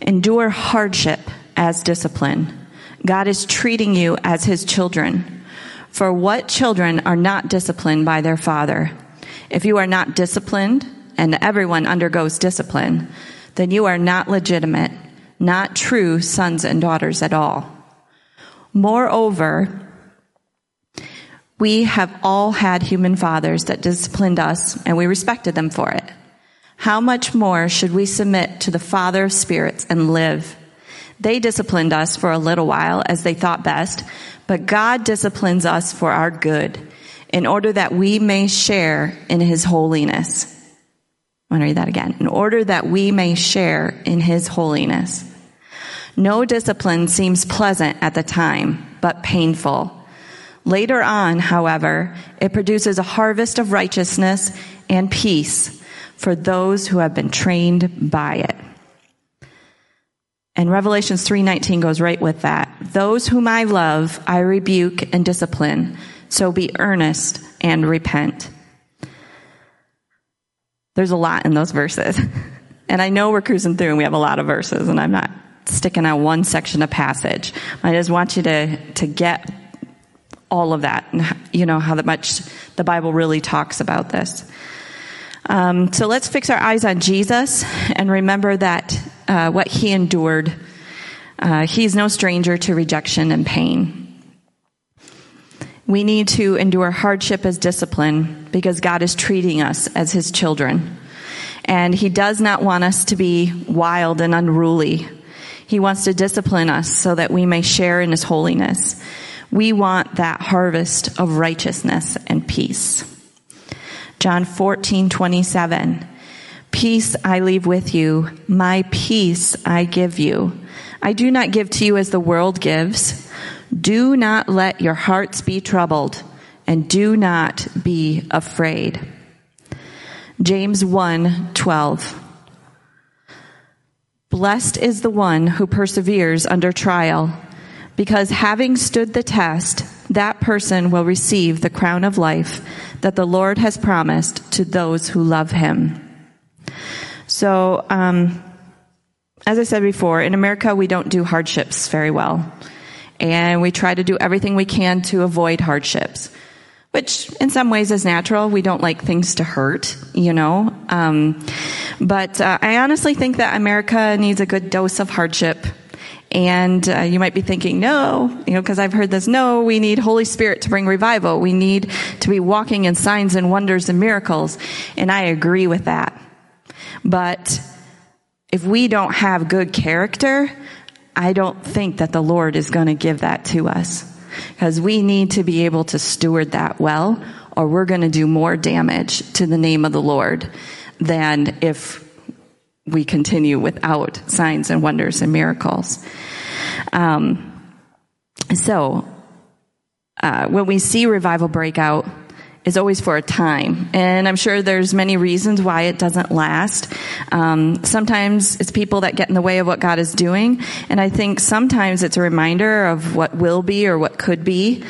Endure 0.02 0.50
hardship 0.50 1.22
as 1.56 1.84
discipline. 1.84 2.68
God 3.06 3.30
is 3.30 3.46
treating 3.46 3.96
you 3.96 4.18
as 4.26 4.44
his 4.44 4.66
children. 4.66 5.46
For 5.88 6.12
what 6.12 6.50
children 6.50 7.00
are 7.06 7.16
not 7.16 7.48
disciplined 7.48 8.04
by 8.04 8.20
their 8.20 8.36
father? 8.36 8.92
If 9.50 9.64
you 9.64 9.78
are 9.78 9.88
not 9.88 10.18
disciplined, 10.18 10.86
and 11.18 11.38
everyone 11.42 11.86
undergoes 11.86 12.40
discipline, 12.40 13.08
then 13.56 13.72
you 13.72 13.86
are 13.86 13.98
not 13.98 14.28
legitimate 14.28 14.92
not 15.40 15.76
true 15.76 16.20
sons 16.22 16.66
and 16.66 16.82
daughters 16.82 17.22
at 17.22 17.34
all. 17.34 17.70
Moreover, 18.74 19.88
we 21.58 21.84
have 21.84 22.18
all 22.24 22.52
had 22.52 22.84
human 22.84 23.16
fathers 23.16 23.66
that 23.66 23.82
disciplined 23.82 24.40
us 24.40 24.82
and 24.86 24.96
we 24.96 25.06
respected 25.06 25.56
them 25.56 25.70
for 25.70 25.90
it. 25.90 26.04
How 26.78 27.02
much 27.02 27.34
more 27.34 27.68
should 27.68 27.94
we 27.94 28.06
submit 28.06 28.62
to 28.62 28.72
the 28.72 28.80
Father 28.80 29.26
of 29.26 29.34
spirits 29.34 29.86
and 29.90 30.14
live? 30.14 30.56
They 31.20 31.40
disciplined 31.40 31.92
us 31.92 32.16
for 32.16 32.32
a 32.32 32.38
little 32.38 32.66
while 32.66 33.04
as 33.06 33.24
they 33.24 33.34
thought 33.34 33.64
best, 33.64 34.04
but 34.48 34.66
God 34.66 35.04
disciplines 35.04 35.66
us 35.66 35.92
for 35.92 36.12
our 36.12 36.32
good 36.32 36.80
in 37.28 37.46
order 37.46 37.74
that 37.74 37.94
we 37.94 38.20
may 38.20 38.48
share 38.48 39.18
in 39.28 39.42
his 39.42 39.66
holiness. 39.66 40.46
I 41.50 41.56
want 41.56 41.62
to 41.62 41.66
read 41.66 41.78
that 41.78 41.90
again. 41.90 42.16
In 42.22 42.28
order 42.28 42.64
that 42.64 42.88
we 42.88 43.12
may 43.12 43.36
share 43.36 44.02
in 44.06 44.22
his 44.22 44.48
holiness. 44.48 45.29
No 46.16 46.46
discipline 46.46 47.08
seems 47.08 47.46
pleasant 47.46 47.98
at 48.02 48.14
the 48.14 48.24
time, 48.24 48.98
but 49.02 49.24
painful. 49.24 49.96
Later 50.66 51.02
on, 51.02 51.40
however, 51.40 52.16
it 52.42 52.54
produces 52.54 53.00
a 53.00 53.04
harvest 53.04 53.60
of 53.60 53.72
righteousness 53.72 54.52
and 54.90 55.10
peace 55.10 55.82
for 56.18 56.36
those 56.36 56.88
who 56.88 56.98
have 56.98 57.14
been 57.14 57.30
trained 57.30 58.12
by 58.12 58.36
it. 58.36 58.56
And 60.56 60.70
Revelations 60.70 61.24
3:19 61.24 61.80
goes 61.80 62.02
right 62.02 62.20
with 62.20 62.42
that. 62.42 62.70
Those 62.82 63.28
whom 63.28 63.48
I 63.48 63.64
love, 63.64 64.20
I 64.28 64.40
rebuke 64.40 65.14
and 65.14 65.24
discipline. 65.24 65.98
So 66.28 66.52
be 66.52 66.72
earnest 66.78 67.40
and 67.62 67.88
repent. 67.88 68.50
There's 70.96 71.12
a 71.12 71.16
lot 71.16 71.46
in 71.46 71.54
those 71.54 71.72
verses. 71.72 72.20
And 72.92 73.04
I 73.04 73.10
know 73.10 73.30
we're 73.30 73.44
cruising 73.44 73.78
through 73.78 73.90
and 73.90 73.98
we 74.00 74.04
have 74.04 74.14
a 74.14 74.18
lot 74.18 74.40
of 74.40 74.48
verses 74.48 74.90
and 74.90 75.00
I'm 75.00 75.12
not 75.12 75.30
sticking 75.66 76.06
out 76.06 76.18
one 76.18 76.44
section 76.44 76.82
of 76.82 76.90
passage. 76.90 77.54
I 77.84 77.94
just 77.94 78.10
want 78.10 78.38
you 78.38 78.44
to, 78.44 78.94
to 78.94 79.08
get 79.08 79.52
all 80.52 80.74
of 80.74 80.82
that 80.82 81.06
and 81.12 81.24
you 81.54 81.66
know 81.66 81.80
how 81.80 81.96
much 81.96 82.42
the 82.76 82.84
Bible 82.84 83.14
really 83.14 83.42
talks 83.42 83.82
about 83.82 84.10
this. 84.10 84.50
Um, 85.46 85.92
so 85.94 86.08
let's 86.08 86.28
fix 86.28 86.50
our 86.50 86.60
eyes 86.60 86.86
on 86.86 87.00
Jesus 87.00 87.64
and 87.96 88.10
remember 88.10 88.56
that 88.58 89.00
uh, 89.28 89.52
what 89.52 89.68
he 89.68 89.92
endured. 89.92 90.54
Uh, 91.38 91.66
he's 91.66 91.96
no 91.96 92.08
stranger 92.08 92.58
to 92.58 92.76
rejection 92.76 93.32
and 93.32 93.46
pain. 93.46 94.06
We 95.88 96.04
need 96.04 96.28
to 96.30 96.56
endure 96.56 96.92
hardship 96.92 97.46
as 97.46 97.58
discipline 97.58 98.48
because 98.52 98.80
God 98.80 99.02
is 99.02 99.16
treating 99.16 99.62
us 99.62 99.88
as 99.96 100.12
his 100.12 100.32
children. 100.32 100.98
And 101.66 101.96
he 101.96 102.10
does 102.10 102.40
not 102.40 102.62
want 102.62 102.84
us 102.84 103.06
to 103.06 103.16
be 103.16 103.52
wild 103.68 104.22
and 104.22 104.36
unruly. 104.36 105.08
He 105.70 105.80
wants 105.80 106.06
to 106.06 106.16
discipline 106.16 106.68
us 106.68 106.92
so 106.92 107.14
that 107.14 107.30
we 107.30 107.46
may 107.46 107.62
share 107.62 108.02
in 108.02 108.10
his 108.10 108.24
holiness. 108.24 109.00
We 109.52 109.72
want 109.72 110.16
that 110.16 110.42
harvest 110.42 111.20
of 111.20 111.38
righteousness 111.38 112.18
and 112.26 112.48
peace. 112.48 113.04
John 114.18 114.46
14, 114.46 115.10
27. 115.10 116.08
Peace 116.72 117.16
I 117.24 117.42
leave 117.42 117.68
with 117.68 117.94
you. 117.94 118.32
My 118.48 118.84
peace 118.90 119.56
I 119.64 119.86
give 119.86 120.18
you. 120.18 120.60
I 121.04 121.14
do 121.14 121.30
not 121.30 121.52
give 121.52 121.70
to 121.70 121.86
you 121.86 121.98
as 121.98 122.10
the 122.10 122.20
world 122.20 122.60
gives. 122.60 123.32
Do 123.72 124.18
not 124.18 124.50
let 124.50 124.82
your 124.82 124.96
hearts 124.96 125.42
be 125.42 125.62
troubled 125.62 126.24
and 126.66 126.90
do 126.90 127.16
not 127.16 127.68
be 127.84 128.28
afraid. 128.32 129.00
James 130.42 130.84
1, 130.84 131.52
12. 131.54 132.19
Blessed 134.30 134.78
is 134.78 135.02
the 135.02 135.10
one 135.10 135.48
who 135.48 135.66
perseveres 135.66 136.46
under 136.46 136.72
trial 136.72 137.36
because 137.96 138.30
having 138.30 138.78
stood 138.78 139.14
the 139.14 139.24
test, 139.24 139.84
that 140.14 140.40
person 140.40 140.92
will 140.92 141.04
receive 141.04 141.62
the 141.62 141.70
crown 141.70 142.04
of 142.04 142.20
life 142.20 142.62
that 143.02 143.16
the 143.16 143.26
Lord 143.26 143.58
has 143.58 143.76
promised 143.76 144.52
to 144.54 144.64
those 144.64 145.10
who 145.10 145.24
love 145.24 145.50
him. 145.50 146.00
So, 147.26 147.86
um, 147.90 148.44
as 149.48 149.58
I 149.58 149.64
said 149.64 149.82
before, 149.82 150.22
in 150.22 150.36
America, 150.36 150.76
we 150.76 150.86
don't 150.86 151.10
do 151.10 151.24
hardships 151.24 151.88
very 151.88 152.12
well. 152.12 152.54
And 153.20 153.62
we 153.62 153.72
try 153.72 153.96
to 153.96 154.04
do 154.04 154.18
everything 154.20 154.56
we 154.56 154.66
can 154.66 155.02
to 155.04 155.24
avoid 155.24 155.60
hardships, 155.60 156.30
which 156.92 157.32
in 157.36 157.50
some 157.50 157.70
ways 157.70 157.92
is 157.92 158.06
natural. 158.06 158.50
We 158.50 158.62
don't 158.62 158.82
like 158.82 159.04
things 159.04 159.36
to 159.36 159.44
hurt, 159.44 159.96
you 160.14 160.34
know. 160.34 160.76
Um, 160.90 161.46
but 162.02 162.42
uh, 162.42 162.58
I 162.62 162.78
honestly 162.78 163.14
think 163.14 163.38
that 163.38 163.56
America 163.56 164.18
needs 164.18 164.42
a 164.42 164.46
good 164.46 164.70
dose 164.70 165.00
of 165.00 165.10
hardship 165.10 165.58
and 166.32 166.88
uh, 166.88 167.00
you 167.00 167.20
might 167.20 167.34
be 167.34 167.42
thinking, 167.42 167.80
no, 167.80 168.28
you 168.46 168.54
know, 168.54 168.62
because 168.62 168.78
I've 168.78 168.94
heard 168.94 169.10
this, 169.10 169.28
no, 169.28 169.64
we 169.64 169.80
need 169.80 169.98
Holy 169.98 170.26
Spirit 170.26 170.62
to 170.62 170.70
bring 170.70 170.86
revival. 170.86 171.40
We 171.40 171.54
need 171.54 171.92
to 172.20 172.30
be 172.30 172.40
walking 172.40 172.86
in 172.86 172.94
signs 172.94 173.36
and 173.36 173.50
wonders 173.50 173.90
and 173.90 174.00
miracles. 174.00 174.58
And 174.96 175.12
I 175.12 175.24
agree 175.24 175.66
with 175.66 175.86
that. 175.86 176.20
But 177.04 177.60
if 178.52 178.64
we 178.64 178.88
don't 178.88 179.14
have 179.14 179.48
good 179.48 179.74
character, 179.74 180.52
I 181.16 181.34
don't 181.34 181.64
think 181.64 181.98
that 181.98 182.12
the 182.12 182.22
Lord 182.22 182.56
is 182.56 182.70
going 182.70 182.88
to 182.88 182.96
give 182.96 183.22
that 183.22 183.46
to 183.46 183.68
us. 183.68 184.06
Because 184.50 184.80
we 184.80 185.02
need 185.02 185.32
to 185.32 185.44
be 185.44 185.66
able 185.66 185.84
to 185.86 186.00
steward 186.00 186.52
that 186.52 186.80
well, 186.80 187.24
or 187.56 187.68
we're 187.68 187.86
going 187.86 188.02
to 188.02 188.10
do 188.10 188.28
more 188.28 188.56
damage 188.58 189.32
to 189.34 189.46
the 189.46 189.58
name 189.58 189.86
of 189.86 189.92
the 189.92 190.02
Lord 190.02 190.50
than 191.00 191.58
if 191.62 192.06
we 192.86 193.06
continue 193.06 193.60
without 193.60 194.22
signs 194.28 194.70
and 194.70 194.82
wonders 194.82 195.22
and 195.22 195.32
miracles. 195.32 196.04
Um, 196.92 197.76
so, 198.54 199.08
uh, 200.22 200.48
when 200.48 200.66
we 200.66 200.80
see 200.80 201.06
revival 201.06 201.48
break 201.48 201.78
out, 201.78 202.06
is 202.70 202.78
always 202.78 203.02
for 203.02 203.18
a 203.18 203.22
time. 203.22 203.90
And 203.94 204.28
I'm 204.28 204.36
sure 204.36 204.62
there's 204.62 204.94
many 204.94 205.18
reasons 205.18 205.60
why 205.60 205.84
it 205.84 205.98
doesn't 205.98 206.30
last. 206.30 206.94
Um, 207.32 207.84
sometimes 207.84 208.58
it's 208.58 208.70
people 208.70 209.02
that 209.02 209.16
get 209.16 209.28
in 209.28 209.34
the 209.34 209.42
way 209.42 209.58
of 209.58 209.66
what 209.66 209.80
God 209.80 209.98
is 209.98 210.14
doing. 210.14 210.62
And 210.88 211.02
I 211.02 211.10
think 211.10 211.40
sometimes 211.40 212.04
it's 212.04 212.16
a 212.16 212.22
reminder 212.22 212.86
of 212.86 213.16
what 213.16 213.36
will 213.36 213.64
be 213.64 213.88
or 213.88 213.98
what 213.98 214.20
could 214.20 214.44
be. 214.44 214.84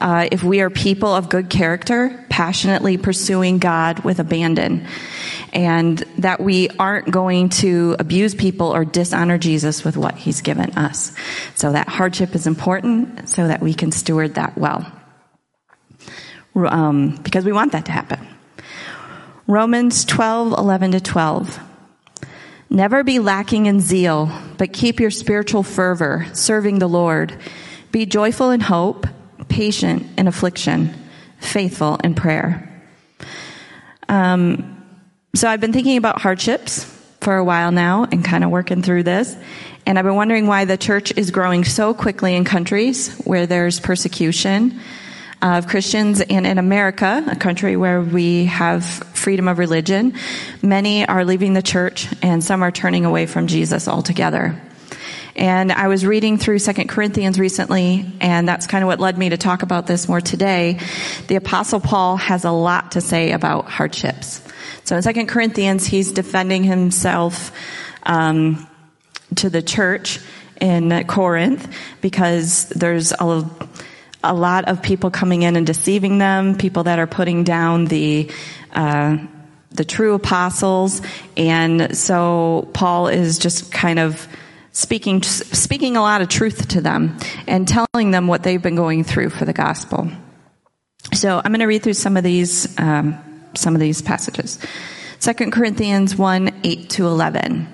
Uh, 0.00 0.28
if 0.30 0.44
we 0.44 0.60
are 0.60 0.70
people 0.70 1.08
of 1.08 1.28
good 1.28 1.50
character, 1.50 2.24
passionately 2.28 2.96
pursuing 2.98 3.58
God 3.58 4.04
with 4.04 4.20
abandon 4.20 4.86
and 5.52 5.98
that 6.18 6.40
we 6.40 6.68
aren't 6.78 7.10
going 7.10 7.48
to 7.48 7.96
abuse 7.98 8.34
people 8.34 8.74
or 8.74 8.84
dishonor 8.84 9.38
Jesus 9.38 9.84
with 9.84 9.96
what 9.96 10.14
he's 10.14 10.40
given 10.40 10.70
us. 10.78 11.12
So 11.56 11.72
that 11.72 11.88
hardship 11.88 12.34
is 12.36 12.46
important 12.46 13.28
so 13.28 13.48
that 13.48 13.60
we 13.60 13.74
can 13.74 13.90
steward 13.90 14.34
that 14.34 14.56
well. 14.56 14.90
Um, 16.54 17.16
because 17.22 17.44
we 17.44 17.52
want 17.52 17.72
that 17.72 17.86
to 17.86 17.92
happen. 17.92 18.26
Romans 19.46 20.04
12, 20.04 20.52
11 20.52 20.92
to 20.92 21.00
12. 21.00 21.60
Never 22.70 23.04
be 23.04 23.18
lacking 23.18 23.66
in 23.66 23.80
zeal, 23.80 24.30
but 24.56 24.72
keep 24.72 25.00
your 25.00 25.10
spiritual 25.10 25.62
fervor, 25.62 26.26
serving 26.32 26.78
the 26.78 26.88
Lord. 26.88 27.36
Be 27.92 28.06
joyful 28.06 28.50
in 28.50 28.60
hope, 28.60 29.06
patient 29.48 30.06
in 30.18 30.26
affliction, 30.26 30.94
faithful 31.38 31.96
in 32.02 32.14
prayer. 32.14 32.82
Um, 34.08 34.82
so 35.34 35.48
I've 35.48 35.60
been 35.60 35.72
thinking 35.72 35.96
about 35.96 36.20
hardships 36.20 36.84
for 37.20 37.36
a 37.36 37.44
while 37.44 37.72
now 37.72 38.06
and 38.10 38.24
kind 38.24 38.44
of 38.44 38.50
working 38.50 38.82
through 38.82 39.02
this. 39.02 39.36
And 39.86 39.98
I've 39.98 40.04
been 40.04 40.16
wondering 40.16 40.46
why 40.46 40.64
the 40.64 40.76
church 40.76 41.12
is 41.16 41.30
growing 41.30 41.64
so 41.64 41.92
quickly 41.92 42.34
in 42.34 42.44
countries 42.44 43.14
where 43.18 43.46
there's 43.46 43.80
persecution 43.80 44.80
of 45.44 45.66
Christians 45.66 46.22
and 46.22 46.46
in 46.46 46.56
America, 46.56 47.22
a 47.30 47.36
country 47.36 47.76
where 47.76 48.00
we 48.00 48.46
have 48.46 48.82
freedom 48.82 49.46
of 49.46 49.58
religion. 49.58 50.14
Many 50.62 51.06
are 51.06 51.22
leaving 51.26 51.52
the 51.52 51.60
church 51.60 52.08
and 52.22 52.42
some 52.42 52.62
are 52.62 52.72
turning 52.72 53.04
away 53.04 53.26
from 53.26 53.46
Jesus 53.46 53.86
altogether. 53.86 54.58
And 55.36 55.70
I 55.70 55.88
was 55.88 56.06
reading 56.06 56.38
through 56.38 56.60
Second 56.60 56.88
Corinthians 56.88 57.38
recently, 57.38 58.06
and 58.22 58.48
that's 58.48 58.66
kind 58.66 58.82
of 58.82 58.88
what 58.88 59.00
led 59.00 59.18
me 59.18 59.28
to 59.28 59.36
talk 59.36 59.62
about 59.62 59.86
this 59.86 60.08
more 60.08 60.22
today. 60.22 60.78
The 61.28 61.36
apostle 61.36 61.80
Paul 61.80 62.16
has 62.16 62.46
a 62.46 62.52
lot 62.52 62.92
to 62.92 63.02
say 63.02 63.32
about 63.32 63.66
hardships. 63.66 64.40
So 64.84 64.96
in 64.96 65.02
Second 65.02 65.26
Corinthians, 65.26 65.84
he's 65.84 66.12
defending 66.12 66.64
himself 66.64 67.52
um, 68.04 68.66
to 69.34 69.50
the 69.50 69.60
church 69.60 70.20
in 70.58 71.04
Corinth 71.04 71.70
because 72.00 72.70
there's 72.70 73.12
a, 73.12 73.50
a 74.24 74.34
lot 74.34 74.68
of 74.68 74.82
people 74.82 75.10
coming 75.10 75.42
in 75.42 75.56
and 75.56 75.66
deceiving 75.66 76.18
them, 76.18 76.56
people 76.56 76.84
that 76.84 76.98
are 76.98 77.06
putting 77.06 77.44
down 77.44 77.84
the 77.84 78.30
uh, 78.72 79.18
the 79.70 79.84
true 79.84 80.14
apostles, 80.14 81.02
and 81.36 81.96
so 81.96 82.68
Paul 82.74 83.08
is 83.08 83.38
just 83.38 83.72
kind 83.72 83.98
of 83.98 84.26
speaking 84.72 85.22
speaking 85.22 85.96
a 85.96 86.00
lot 86.00 86.22
of 86.22 86.28
truth 86.28 86.68
to 86.68 86.80
them 86.80 87.16
and 87.46 87.66
telling 87.68 88.10
them 88.10 88.26
what 88.26 88.42
they've 88.42 88.62
been 88.62 88.76
going 88.76 89.04
through 89.04 89.30
for 89.30 89.44
the 89.44 89.52
gospel. 89.52 90.10
So 91.12 91.36
I'm 91.36 91.52
going 91.52 91.60
to 91.60 91.66
read 91.66 91.82
through 91.82 91.94
some 91.94 92.16
of 92.16 92.24
these. 92.24 92.78
Um, 92.78 93.18
some 93.56 93.74
of 93.74 93.80
these 93.80 94.02
passages. 94.02 94.58
2 95.20 95.32
Corinthians 95.50 96.16
1 96.16 96.60
8 96.64 96.90
to 96.90 97.06
11. 97.06 97.73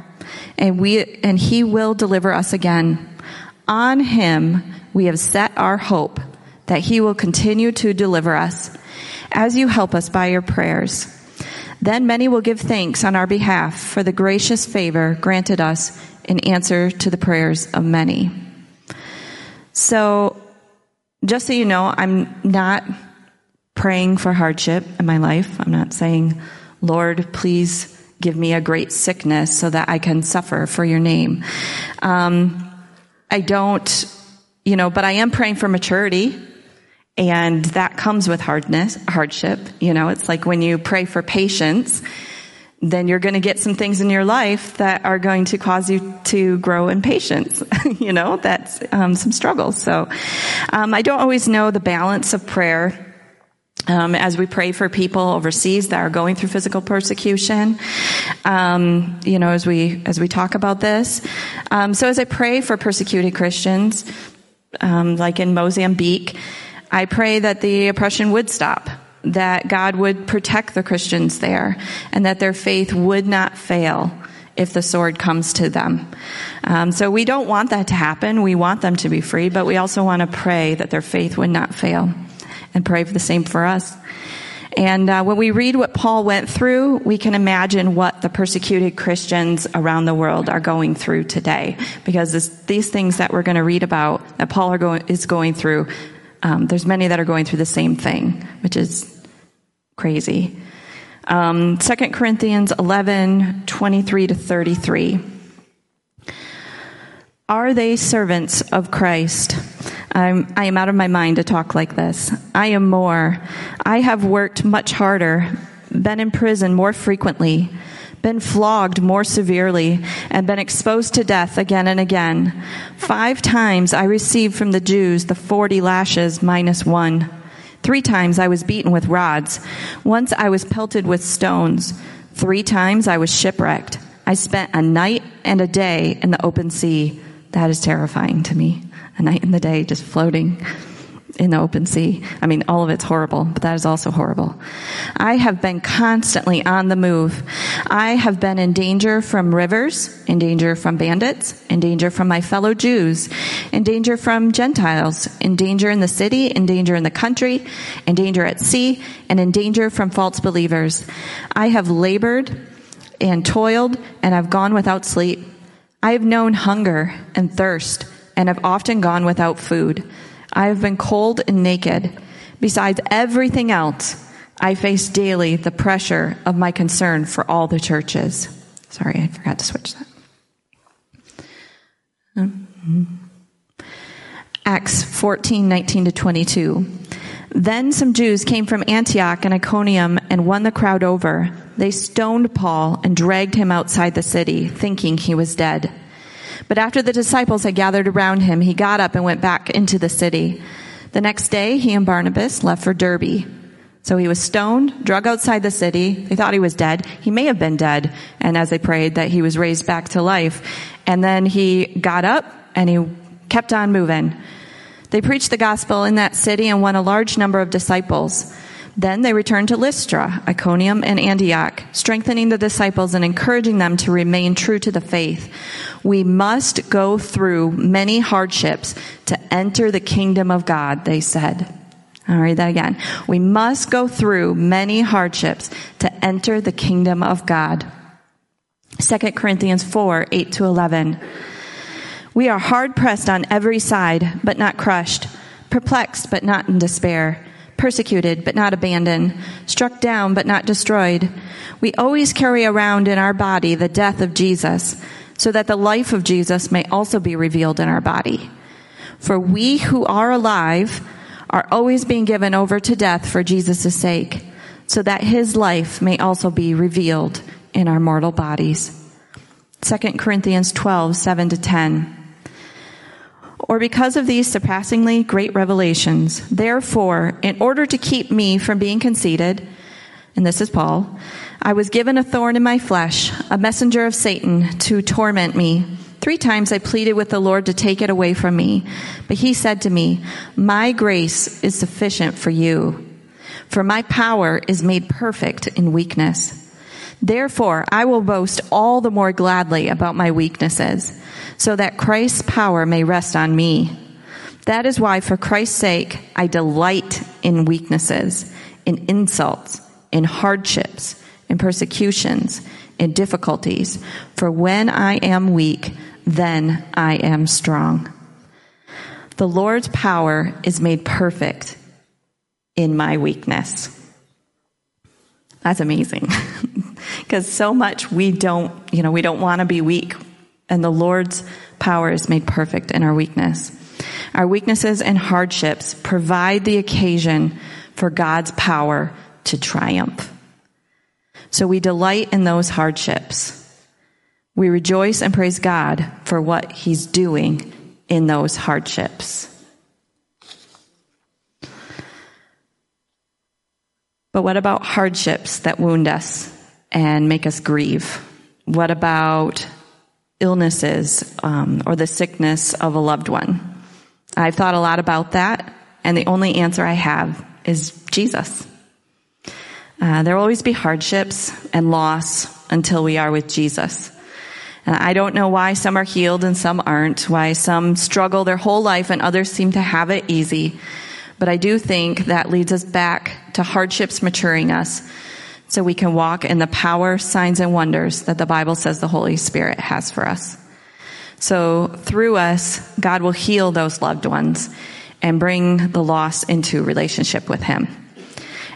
and 0.57 0.79
we, 0.79 1.03
and 1.23 1.37
he 1.37 1.63
will 1.63 1.93
deliver 1.93 2.33
us 2.33 2.53
again. 2.53 3.09
On 3.67 3.99
him 3.99 4.63
we 4.93 5.05
have 5.05 5.19
set 5.19 5.51
our 5.57 5.77
hope 5.77 6.19
that 6.65 6.79
he 6.79 7.01
will 7.01 7.15
continue 7.15 7.71
to 7.71 7.93
deliver 7.93 8.35
us 8.35 8.75
as 9.31 9.55
you 9.55 9.67
help 9.67 9.95
us 9.95 10.09
by 10.09 10.27
your 10.27 10.41
prayers. 10.41 11.07
Then 11.81 12.05
many 12.05 12.27
will 12.27 12.41
give 12.41 12.59
thanks 12.59 13.03
on 13.03 13.15
our 13.15 13.27
behalf 13.27 13.79
for 13.79 14.03
the 14.03 14.11
gracious 14.11 14.65
favor 14.65 15.17
granted 15.19 15.59
us 15.59 15.99
in 16.25 16.39
answer 16.39 16.91
to 16.91 17.09
the 17.09 17.17
prayers 17.17 17.71
of 17.71 17.83
many. 17.83 18.29
So 19.73 20.41
just 21.25 21.47
so 21.47 21.53
you 21.53 21.65
know, 21.65 21.93
I'm 21.95 22.39
not 22.43 22.83
praying 23.73 24.17
for 24.17 24.33
hardship 24.33 24.85
in 24.99 25.05
my 25.05 25.17
life. 25.17 25.59
I'm 25.59 25.71
not 25.71 25.93
saying, 25.93 26.39
Lord, 26.81 27.31
please 27.33 28.00
give 28.21 28.35
me 28.35 28.53
a 28.53 28.61
great 28.61 28.91
sickness 28.91 29.57
so 29.57 29.69
that 29.69 29.89
I 29.89 29.99
can 29.99 30.23
suffer 30.23 30.65
for 30.67 30.85
your 30.85 30.99
name. 30.99 31.43
Um, 32.01 32.71
I 33.29 33.41
don't, 33.41 34.17
you 34.63 34.75
know, 34.75 34.89
but 34.89 35.03
I 35.03 35.13
am 35.13 35.31
praying 35.31 35.55
for 35.55 35.67
maturity. 35.67 36.39
And 37.17 37.65
that 37.65 37.97
comes 37.97 38.27
with 38.29 38.39
hardness, 38.39 38.97
hardship. 39.07 39.59
You 39.79 39.93
know, 39.93 40.09
it's 40.09 40.29
like 40.29 40.45
when 40.45 40.61
you 40.61 40.77
pray 40.77 41.05
for 41.05 41.21
patience, 41.21 42.01
then 42.81 43.07
you're 43.07 43.19
going 43.19 43.35
to 43.35 43.39
get 43.39 43.59
some 43.59 43.75
things 43.75 44.01
in 44.01 44.09
your 44.09 44.25
life 44.25 44.77
that 44.77 45.05
are 45.05 45.19
going 45.19 45.45
to 45.45 45.57
cause 45.57 45.89
you 45.89 46.19
to 46.25 46.57
grow 46.59 46.87
in 46.87 47.01
patience. 47.01 47.61
you 47.99 48.11
know, 48.11 48.37
that's 48.37 48.81
um, 48.91 49.15
some 49.15 49.31
struggles. 49.31 49.79
So 49.81 50.09
um, 50.71 50.93
I 50.93 51.01
don't 51.01 51.19
always 51.19 51.47
know 51.47 51.69
the 51.69 51.79
balance 51.79 52.33
of 52.33 52.47
prayer. 52.47 53.10
Um, 53.87 54.13
as 54.13 54.37
we 54.37 54.45
pray 54.45 54.73
for 54.73 54.89
people 54.89 55.21
overseas 55.21 55.89
that 55.89 55.99
are 55.99 56.09
going 56.09 56.35
through 56.35 56.49
physical 56.49 56.81
persecution, 56.81 57.79
um, 58.45 59.19
you 59.25 59.39
know, 59.39 59.49
as 59.49 59.65
we 59.65 60.03
as 60.05 60.19
we 60.19 60.27
talk 60.27 60.53
about 60.53 60.79
this, 60.81 61.25
um, 61.71 61.95
so 61.95 62.07
as 62.07 62.19
I 62.19 62.25
pray 62.25 62.61
for 62.61 62.77
persecuted 62.77 63.33
Christians, 63.33 64.05
um, 64.81 65.15
like 65.15 65.39
in 65.39 65.55
Mozambique, 65.55 66.37
I 66.91 67.05
pray 67.05 67.39
that 67.39 67.61
the 67.61 67.87
oppression 67.87 68.31
would 68.31 68.49
stop 68.49 68.89
that 69.23 69.67
God 69.67 69.95
would 69.95 70.27
protect 70.27 70.73
the 70.73 70.83
Christians 70.83 71.39
there 71.39 71.77
and 72.11 72.25
that 72.25 72.39
their 72.39 72.53
faith 72.53 72.93
would 72.93 73.27
not 73.27 73.57
fail 73.57 74.11
if 74.57 74.73
the 74.73 74.81
sword 74.81 75.17
comes 75.17 75.53
to 75.53 75.69
them. 75.69 76.07
Um, 76.63 76.91
so 76.91 77.09
we 77.09 77.25
don't 77.25 77.47
want 77.47 77.69
that 77.69 77.87
to 77.87 77.93
happen. 77.93 78.41
We 78.41 78.55
want 78.55 78.81
them 78.81 78.95
to 78.97 79.09
be 79.09 79.21
free, 79.21 79.49
but 79.49 79.65
we 79.65 79.77
also 79.77 80.03
want 80.03 80.21
to 80.21 80.27
pray 80.27 80.75
that 80.75 80.89
their 80.89 81.01
faith 81.01 81.37
would 81.37 81.49
not 81.49 81.73
fail 81.73 82.13
and 82.73 82.85
pray 82.85 83.03
for 83.03 83.13
the 83.13 83.19
same 83.19 83.43
for 83.43 83.65
us. 83.65 83.95
And 84.77 85.09
uh, 85.09 85.23
when 85.23 85.35
we 85.35 85.51
read 85.51 85.75
what 85.75 85.93
Paul 85.93 86.23
went 86.23 86.49
through, 86.49 86.97
we 86.99 87.17
can 87.17 87.35
imagine 87.35 87.93
what 87.93 88.21
the 88.21 88.29
persecuted 88.29 88.95
Christians 88.95 89.67
around 89.75 90.05
the 90.05 90.13
world 90.13 90.49
are 90.49 90.61
going 90.61 90.95
through 90.95 91.25
today. 91.25 91.77
Because 92.05 92.31
this, 92.31 92.47
these 92.63 92.89
things 92.89 93.17
that 93.17 93.33
we're 93.33 93.43
going 93.43 93.57
to 93.57 93.63
read 93.63 93.83
about 93.83 94.37
that 94.37 94.49
Paul 94.49 94.77
going, 94.77 95.03
is 95.07 95.25
going 95.25 95.55
through, 95.55 95.87
um, 96.41 96.67
there's 96.67 96.85
many 96.85 97.09
that 97.09 97.19
are 97.19 97.25
going 97.25 97.43
through 97.43 97.57
the 97.57 97.65
same 97.65 97.97
thing, 97.97 98.47
which 98.61 98.77
is 98.77 99.21
crazy. 99.97 100.57
Um, 101.25 101.77
2 101.77 101.95
Corinthians 102.09 102.71
11, 102.71 103.63
23 103.65 104.27
to 104.27 104.35
33. 104.35 105.19
Are 107.49 107.73
they 107.73 107.97
servants 107.97 108.61
of 108.71 108.91
Christ? 108.91 109.57
I'm, 110.13 110.53
I 110.57 110.65
am 110.65 110.77
out 110.77 110.89
of 110.89 110.95
my 110.95 111.07
mind 111.07 111.37
to 111.37 111.43
talk 111.43 111.73
like 111.73 111.95
this. 111.95 112.31
I 112.53 112.67
am 112.67 112.89
more. 112.89 113.41
I 113.85 114.01
have 114.01 114.25
worked 114.25 114.63
much 114.63 114.91
harder, 114.91 115.57
been 115.91 116.19
in 116.19 116.31
prison 116.31 116.73
more 116.73 116.91
frequently, 116.91 117.69
been 118.21 118.39
flogged 118.39 119.01
more 119.01 119.23
severely, 119.23 120.03
and 120.29 120.45
been 120.45 120.59
exposed 120.59 121.13
to 121.13 121.23
death 121.23 121.57
again 121.57 121.87
and 121.87 121.99
again. 121.99 122.63
Five 122.97 123.41
times 123.41 123.93
I 123.93 124.03
received 124.03 124.55
from 124.55 124.71
the 124.71 124.81
Jews 124.81 125.25
the 125.25 125.35
40 125.35 125.81
lashes 125.81 126.43
minus 126.43 126.85
one. 126.85 127.29
Three 127.81 128.01
times 128.01 128.37
I 128.37 128.47
was 128.47 128.63
beaten 128.63 128.91
with 128.91 129.07
rods. 129.07 129.59
Once 130.03 130.33
I 130.33 130.49
was 130.49 130.65
pelted 130.65 131.07
with 131.07 131.23
stones. 131.23 131.99
Three 132.33 132.63
times 132.63 133.07
I 133.07 133.17
was 133.17 133.33
shipwrecked. 133.33 133.97
I 134.27 134.35
spent 134.35 134.75
a 134.75 134.81
night 134.81 135.23
and 135.43 135.61
a 135.61 135.67
day 135.67 136.19
in 136.21 136.31
the 136.31 136.45
open 136.45 136.69
sea. 136.69 137.19
That 137.51 137.69
is 137.69 137.79
terrifying 137.79 138.43
to 138.43 138.55
me. 138.55 138.83
A 139.21 139.23
night 139.23 139.43
and 139.43 139.53
the 139.53 139.59
day 139.59 139.83
just 139.83 140.01
floating 140.01 140.65
in 141.37 141.51
the 141.51 141.59
open 141.59 141.85
sea. 141.85 142.23
I 142.41 142.47
mean, 142.47 142.63
all 142.67 142.83
of 142.83 142.89
it's 142.89 143.03
horrible, 143.03 143.45
but 143.45 143.61
that 143.61 143.75
is 143.75 143.85
also 143.85 144.09
horrible. 144.09 144.59
I 145.15 145.35
have 145.35 145.61
been 145.61 145.79
constantly 145.79 146.65
on 146.65 146.87
the 146.87 146.95
move. 146.95 147.43
I 147.85 148.15
have 148.15 148.39
been 148.39 148.57
in 148.57 148.73
danger 148.73 149.21
from 149.21 149.53
rivers, 149.53 150.23
in 150.25 150.39
danger 150.39 150.75
from 150.75 150.97
bandits, 150.97 151.63
in 151.67 151.79
danger 151.79 152.09
from 152.09 152.29
my 152.29 152.41
fellow 152.41 152.73
Jews, 152.73 153.29
in 153.71 153.83
danger 153.83 154.17
from 154.17 154.53
Gentiles, 154.53 155.29
in 155.39 155.55
danger 155.55 155.91
in 155.91 155.99
the 155.99 156.07
city, 156.07 156.47
in 156.47 156.65
danger 156.65 156.95
in 156.95 157.03
the 157.03 157.11
country, 157.11 157.63
in 158.07 158.15
danger 158.15 158.43
at 158.43 158.59
sea, 158.59 159.03
and 159.29 159.39
in 159.39 159.51
danger 159.51 159.91
from 159.91 160.09
false 160.09 160.39
believers. 160.39 161.05
I 161.55 161.69
have 161.69 161.91
labored 161.91 162.59
and 163.21 163.45
toiled 163.45 163.99
and 164.23 164.33
I've 164.33 164.49
gone 164.49 164.73
without 164.73 165.05
sleep. 165.05 165.45
I 166.01 166.13
have 166.13 166.23
known 166.23 166.55
hunger 166.55 167.13
and 167.35 167.55
thirst 167.55 168.05
and 168.35 168.49
have 168.49 168.63
often 168.63 169.01
gone 169.01 169.25
without 169.25 169.59
food. 169.59 170.09
I 170.53 170.67
have 170.67 170.81
been 170.81 170.97
cold 170.97 171.41
and 171.47 171.63
naked. 171.63 172.17
Besides 172.59 172.99
everything 173.09 173.71
else, 173.71 174.15
I 174.59 174.75
face 174.75 175.09
daily 175.09 175.55
the 175.55 175.71
pressure 175.71 176.37
of 176.45 176.55
my 176.55 176.71
concern 176.71 177.25
for 177.25 177.49
all 177.49 177.67
the 177.67 177.79
churches. 177.79 178.47
Sorry, 178.89 179.19
I 179.19 179.27
forgot 179.27 179.59
to 179.59 179.65
switch 179.65 179.95
that. 179.95 180.07
Mm-hmm. 182.37 183.03
Acts 184.65 185.03
14, 185.03 185.67
19 185.67 186.05
to 186.05 186.11
22. 186.11 186.85
Then 187.53 187.91
some 187.91 188.13
Jews 188.13 188.45
came 188.45 188.65
from 188.65 188.83
Antioch 188.87 189.43
and 189.43 189.53
Iconium 189.53 190.19
and 190.29 190.45
won 190.45 190.63
the 190.63 190.71
crowd 190.71 191.03
over. 191.03 191.49
They 191.77 191.91
stoned 191.91 192.53
Paul 192.53 193.01
and 193.03 193.15
dragged 193.15 193.55
him 193.55 193.71
outside 193.71 194.15
the 194.15 194.23
city, 194.23 194.67
thinking 194.67 195.17
he 195.17 195.35
was 195.35 195.55
dead. 195.55 195.91
But 196.67 196.77
after 196.77 197.01
the 197.01 197.13
disciples 197.13 197.63
had 197.63 197.75
gathered 197.75 198.07
around 198.07 198.41
him, 198.41 198.61
he 198.61 198.73
got 198.73 198.99
up 198.99 199.15
and 199.15 199.23
went 199.23 199.41
back 199.41 199.69
into 199.69 199.99
the 199.99 200.09
city. 200.09 200.61
The 201.11 201.21
next 201.21 201.49
day, 201.49 201.77
he 201.77 201.93
and 201.93 202.05
Barnabas 202.05 202.63
left 202.63 202.83
for 202.83 202.93
Derbe. 202.93 203.45
So 204.03 204.17
he 204.17 204.27
was 204.27 204.39
stoned, 204.39 205.05
drug 205.05 205.27
outside 205.27 205.61
the 205.61 205.71
city. 205.71 206.13
They 206.13 206.35
thought 206.35 206.53
he 206.53 206.59
was 206.59 206.73
dead. 206.73 207.05
He 207.05 207.29
may 207.29 207.45
have 207.45 207.59
been 207.59 207.77
dead. 207.77 208.13
And 208.39 208.57
as 208.57 208.69
they 208.69 208.79
prayed 208.79 209.15
that 209.15 209.29
he 209.29 209.41
was 209.41 209.57
raised 209.57 209.85
back 209.85 210.09
to 210.09 210.21
life. 210.21 210.61
And 211.05 211.23
then 211.23 211.45
he 211.45 211.85
got 211.85 212.25
up 212.25 212.45
and 212.73 212.89
he 212.89 213.05
kept 213.49 213.73
on 213.73 213.91
moving. 213.91 214.35
They 215.11 215.21
preached 215.21 215.51
the 215.51 215.57
gospel 215.57 216.05
in 216.05 216.15
that 216.15 216.35
city 216.35 216.67
and 216.67 216.81
won 216.81 216.95
a 216.95 217.01
large 217.01 217.37
number 217.37 217.59
of 217.59 217.69
disciples. 217.69 218.51
Then 218.97 219.21
they 219.21 219.33
returned 219.33 219.69
to 219.69 219.77
Lystra, 219.77 220.43
Iconium, 220.47 221.03
and 221.03 221.19
Antioch, 221.19 221.83
strengthening 221.93 222.49
the 222.49 222.57
disciples 222.57 223.13
and 223.13 223.23
encouraging 223.23 223.77
them 223.77 223.95
to 223.97 224.11
remain 224.11 224.53
true 224.53 224.79
to 224.79 224.91
the 224.91 224.99
faith. 224.99 225.53
We 226.03 226.23
must 226.23 226.89
go 226.89 227.17
through 227.17 227.71
many 227.71 228.19
hardships 228.19 228.93
to 229.27 229.39
enter 229.53 229.91
the 229.91 230.01
kingdom 230.01 230.51
of 230.51 230.65
God, 230.65 231.05
they 231.05 231.21
said. 231.21 231.73
I'll 232.27 232.41
read 232.41 232.57
that 232.57 232.69
again. 232.69 232.97
We 233.27 233.39
must 233.39 233.89
go 233.89 234.07
through 234.07 234.55
many 234.55 235.01
hardships 235.01 235.69
to 235.99 236.25
enter 236.25 236.59
the 236.59 236.71
kingdom 236.71 237.23
of 237.23 237.45
God. 237.45 237.89
2 238.99 239.17
Corinthians 239.31 239.83
4, 239.83 240.27
8 240.31 240.51
to 240.53 240.65
11. 240.65 241.19
We 242.33 242.49
are 242.49 242.59
hard 242.59 242.95
pressed 242.95 243.29
on 243.29 243.45
every 243.49 243.79
side, 243.79 244.39
but 244.43 244.57
not 244.57 244.77
crushed, 244.77 245.27
perplexed, 245.69 246.29
but 246.29 246.43
not 246.43 246.67
in 246.67 246.77
despair 246.77 247.45
persecuted 247.81 248.45
but 248.45 248.53
not 248.53 248.75
abandoned, 248.75 249.33
struck 249.65 249.99
down 249.99 250.35
but 250.35 250.45
not 250.45 250.67
destroyed. 250.67 251.27
We 251.81 251.93
always 251.95 252.31
carry 252.31 252.63
around 252.63 253.07
in 253.07 253.17
our 253.17 253.33
body 253.33 253.73
the 253.73 253.89
death 253.89 254.21
of 254.21 254.35
Jesus, 254.35 254.95
so 255.35 255.51
that 255.51 255.65
the 255.65 255.75
life 255.75 256.13
of 256.13 256.23
Jesus 256.23 256.71
may 256.71 256.85
also 256.85 257.19
be 257.19 257.35
revealed 257.35 257.79
in 257.79 257.89
our 257.89 257.99
body. 257.99 258.51
For 259.17 259.39
we 259.39 259.79
who 259.79 260.05
are 260.05 260.29
alive 260.29 261.01
are 261.49 261.67
always 261.71 262.05
being 262.05 262.25
given 262.25 262.53
over 262.53 262.79
to 262.79 262.95
death 262.95 263.27
for 263.27 263.41
Jesus' 263.41 263.95
sake, 263.95 264.45
so 264.85 265.01
that 265.01 265.23
his 265.23 265.55
life 265.55 266.03
may 266.03 266.19
also 266.19 266.51
be 266.51 266.75
revealed 266.75 267.41
in 267.73 267.87
our 267.87 267.99
mortal 267.99 268.31
bodies. 268.31 268.95
2 269.81 269.97
Corinthians 270.19 270.71
12, 270.71 271.15
7 271.15 271.49
to 271.49 271.59
10 271.59 272.20
or 273.71 273.79
because 273.79 274.17
of 274.17 274.27
these 274.27 274.51
surpassingly 274.51 275.23
great 275.23 275.55
revelations. 275.55 276.45
Therefore, 276.49 277.39
in 277.41 277.61
order 277.61 277.85
to 277.85 277.97
keep 277.97 278.29
me 278.29 278.57
from 278.57 278.79
being 278.79 278.99
conceited, 278.99 279.65
and 280.35 280.45
this 280.45 280.59
is 280.59 280.69
Paul, 280.69 281.17
I 281.61 281.71
was 281.71 281.89
given 281.89 282.17
a 282.17 282.23
thorn 282.23 282.57
in 282.57 282.63
my 282.63 282.79
flesh, 282.79 283.31
a 283.49 283.57
messenger 283.57 284.05
of 284.05 284.13
Satan 284.13 284.77
to 284.79 285.01
torment 285.01 285.55
me. 285.55 285.85
Three 286.19 286.37
times 286.37 286.73
I 286.73 286.79
pleaded 286.79 287.13
with 287.13 287.29
the 287.29 287.39
Lord 287.39 287.67
to 287.67 287.73
take 287.73 288.01
it 288.01 288.09
away 288.09 288.33
from 288.33 288.57
me, 288.57 288.85
but 289.29 289.37
he 289.37 289.53
said 289.53 289.83
to 289.83 289.89
me, 289.89 290.21
My 290.57 290.91
grace 290.91 291.63
is 291.63 291.73
sufficient 291.73 292.37
for 292.37 292.49
you, 292.49 293.07
for 293.69 293.85
my 293.85 294.01
power 294.01 294.59
is 294.67 294.83
made 294.83 295.07
perfect 295.07 295.67
in 295.67 295.93
weakness. 295.93 296.57
Therefore, 297.21 297.85
I 297.89 298.03
will 298.03 298.21
boast 298.21 298.59
all 298.69 298.99
the 298.99 299.11
more 299.11 299.31
gladly 299.31 299.87
about 299.87 300.17
my 300.17 300.31
weaknesses 300.31 301.17
so 301.61 301.75
that 301.75 301.95
Christ's 301.95 302.41
power 302.41 302.87
may 302.87 303.03
rest 303.03 303.35
on 303.35 303.55
me. 303.55 303.95
That 304.65 304.87
is 304.87 304.99
why, 304.99 305.19
for 305.19 305.37
Christ's 305.37 305.75
sake, 305.75 306.17
I 306.35 306.47
delight 306.47 307.21
in 307.43 307.65
weaknesses, 307.65 308.51
in 308.83 309.05
insults, 309.07 309.79
in 310.11 310.23
hardships, 310.23 311.23
in 311.49 311.59
persecutions, 311.59 312.67
in 312.97 313.13
difficulties. 313.13 314.03
For 314.37 314.49
when 314.49 314.89
I 314.89 315.17
am 315.17 315.53
weak, 315.53 315.93
then 316.25 316.83
I 316.95 317.17
am 317.17 317.45
strong. 317.45 318.11
The 319.37 319.47
Lord's 319.47 319.89
power 319.89 320.59
is 320.63 320.81
made 320.81 321.05
perfect 321.05 321.77
in 322.75 322.97
my 322.97 323.17
weakness. 323.17 323.95
That's 325.59 325.79
amazing. 325.79 326.27
because 327.19 327.47
so 327.47 327.71
much 327.71 328.11
we 328.11 328.31
don't, 328.31 328.73
you 328.91 329.03
know, 329.03 329.11
we 329.11 329.21
don't 329.21 329.41
want 329.41 329.59
to 329.59 329.65
be 329.65 329.81
weak. 329.81 330.15
And 330.71 330.81
the 330.81 330.89
Lord's 330.89 331.43
power 331.79 332.09
is 332.09 332.29
made 332.29 332.47
perfect 332.47 332.91
in 332.91 333.03
our 333.03 333.13
weakness. 333.13 333.71
Our 334.33 334.47
weaknesses 334.47 335.01
and 335.01 335.17
hardships 335.17 335.93
provide 335.93 336.63
the 336.63 336.77
occasion 336.77 337.59
for 337.95 338.09
God's 338.09 338.51
power 338.51 339.11
to 339.43 339.59
triumph. 339.59 340.31
So 341.49 341.67
we 341.67 341.81
delight 341.81 342.31
in 342.31 342.45
those 342.45 342.69
hardships. 342.69 343.57
We 344.55 344.69
rejoice 344.69 345.21
and 345.21 345.33
praise 345.33 345.59
God 345.59 346.09
for 346.23 346.41
what 346.41 346.71
He's 346.71 347.05
doing 347.05 347.73
in 348.07 348.27
those 348.27 348.55
hardships. 348.55 349.49
But 354.31 354.43
what 354.43 354.55
about 354.55 354.85
hardships 354.85 355.59
that 355.59 355.81
wound 355.81 356.07
us 356.07 356.49
and 356.93 357.27
make 357.27 357.45
us 357.45 357.59
grieve? 357.59 358.25
What 358.63 358.89
about 358.89 359.67
illnesses 360.41 361.35
um, 361.43 361.81
or 361.85 361.95
the 361.95 362.07
sickness 362.07 362.73
of 362.73 362.95
a 362.95 362.99
loved 362.99 363.29
one? 363.29 363.83
I've 364.35 364.55
thought 364.55 364.73
a 364.73 364.79
lot 364.79 364.99
about 364.99 365.31
that, 365.31 365.73
and 366.03 366.17
the 366.17 366.25
only 366.25 366.55
answer 366.55 366.85
I 366.85 366.93
have 366.93 367.45
is 367.63 367.91
Jesus. 368.11 368.67
Uh, 370.01 370.23
there 370.23 370.35
will 370.35 370.41
always 370.41 370.63
be 370.63 370.71
hardships 370.71 371.51
and 371.73 371.91
loss 371.91 372.47
until 372.71 373.03
we 373.03 373.17
are 373.17 373.31
with 373.31 373.47
Jesus. 373.47 374.11
And 374.85 374.95
I 374.95 375.13
don't 375.13 375.35
know 375.35 375.49
why 375.49 375.73
some 375.73 375.95
are 375.95 376.03
healed 376.03 376.43
and 376.43 376.57
some 376.57 376.81
aren't, 376.83 377.29
why 377.29 377.53
some 377.53 377.95
struggle 377.95 378.43
their 378.43 378.57
whole 378.57 378.81
life 378.81 379.11
and 379.11 379.21
others 379.21 379.51
seem 379.51 379.73
to 379.73 379.81
have 379.81 380.09
it 380.09 380.25
easy. 380.27 380.79
But 381.37 381.49
I 381.49 381.57
do 381.57 381.77
think 381.77 382.25
that 382.25 382.49
leads 382.49 382.71
us 382.71 382.83
back 382.83 383.53
to 383.53 383.63
hardships 383.63 384.23
maturing 384.23 384.71
us 384.71 385.07
so 385.71 385.83
we 385.83 385.93
can 385.93 386.13
walk 386.13 386.43
in 386.43 386.59
the 386.59 386.67
power, 386.67 387.17
signs, 387.17 387.61
and 387.61 387.73
wonders 387.73 388.23
that 388.23 388.37
the 388.37 388.45
Bible 388.45 388.75
says 388.75 388.99
the 388.99 389.07
Holy 389.07 389.37
Spirit 389.37 389.79
has 389.79 390.11
for 390.11 390.27
us. 390.27 390.57
So 391.39 391.87
through 391.87 392.35
us, 392.35 392.81
God 392.99 393.21
will 393.21 393.31
heal 393.31 393.71
those 393.71 394.01
loved 394.01 394.25
ones 394.25 394.69
and 395.21 395.39
bring 395.39 395.77
the 395.93 396.03
lost 396.03 396.49
into 396.49 396.83
relationship 396.83 397.47
with 397.47 397.63
Him. 397.63 397.87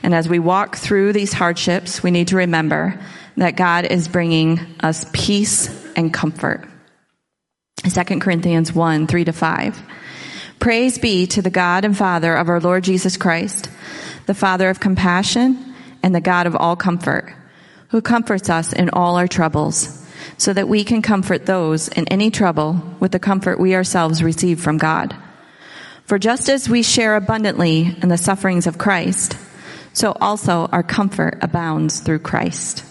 And 0.03 0.15
as 0.15 0.29
we 0.29 0.39
walk 0.39 0.77
through 0.77 1.11
these 1.11 1.33
hardships, 1.33 2.01
we 2.01 2.11
need 2.11 2.29
to 2.29 2.37
remember 2.37 2.97
that 3.35 3.57
God 3.57 3.83
is 3.83 4.07
bringing 4.07 4.61
us 4.79 5.05
peace 5.11 5.67
and 5.97 6.13
comfort. 6.13 6.65
2 7.83 8.19
Corinthians 8.21 8.71
1, 8.71 9.07
3 9.07 9.25
to 9.25 9.33
5. 9.33 9.81
Praise 10.59 10.97
be 10.97 11.27
to 11.27 11.41
the 11.41 11.49
God 11.49 11.83
and 11.83 11.97
Father 11.97 12.33
of 12.33 12.47
our 12.47 12.61
Lord 12.61 12.85
Jesus 12.85 13.17
Christ, 13.17 13.69
the 14.27 14.33
Father 14.33 14.69
of 14.69 14.79
compassion 14.79 15.64
and 16.05 16.13
the 16.13 16.21
God 16.21 16.45
of 16.45 16.55
all 16.55 16.75
comfort, 16.75 17.33
who 17.87 17.99
comforts 17.99 18.47
us 18.47 18.71
in 18.71 18.91
all 18.91 19.15
our 19.15 19.27
troubles, 19.27 20.05
so 20.37 20.53
that 20.53 20.69
we 20.69 20.83
can 20.83 21.01
comfort 21.01 21.47
those 21.47 21.87
in 21.87 22.07
any 22.09 22.29
trouble 22.29 22.79
with 22.99 23.11
the 23.11 23.17
comfort 23.17 23.59
we 23.59 23.73
ourselves 23.73 24.21
receive 24.21 24.61
from 24.61 24.77
God. 24.77 25.15
For 26.03 26.19
just 26.19 26.47
as 26.47 26.69
we 26.69 26.83
share 26.83 27.15
abundantly 27.15 27.97
in 28.03 28.09
the 28.09 28.19
sufferings 28.19 28.67
of 28.67 28.77
Christ, 28.77 29.35
so 29.93 30.15
also 30.21 30.67
our 30.67 30.83
comfort 30.83 31.39
abounds 31.41 32.01
through 32.01 32.19
Christ. 32.19 32.85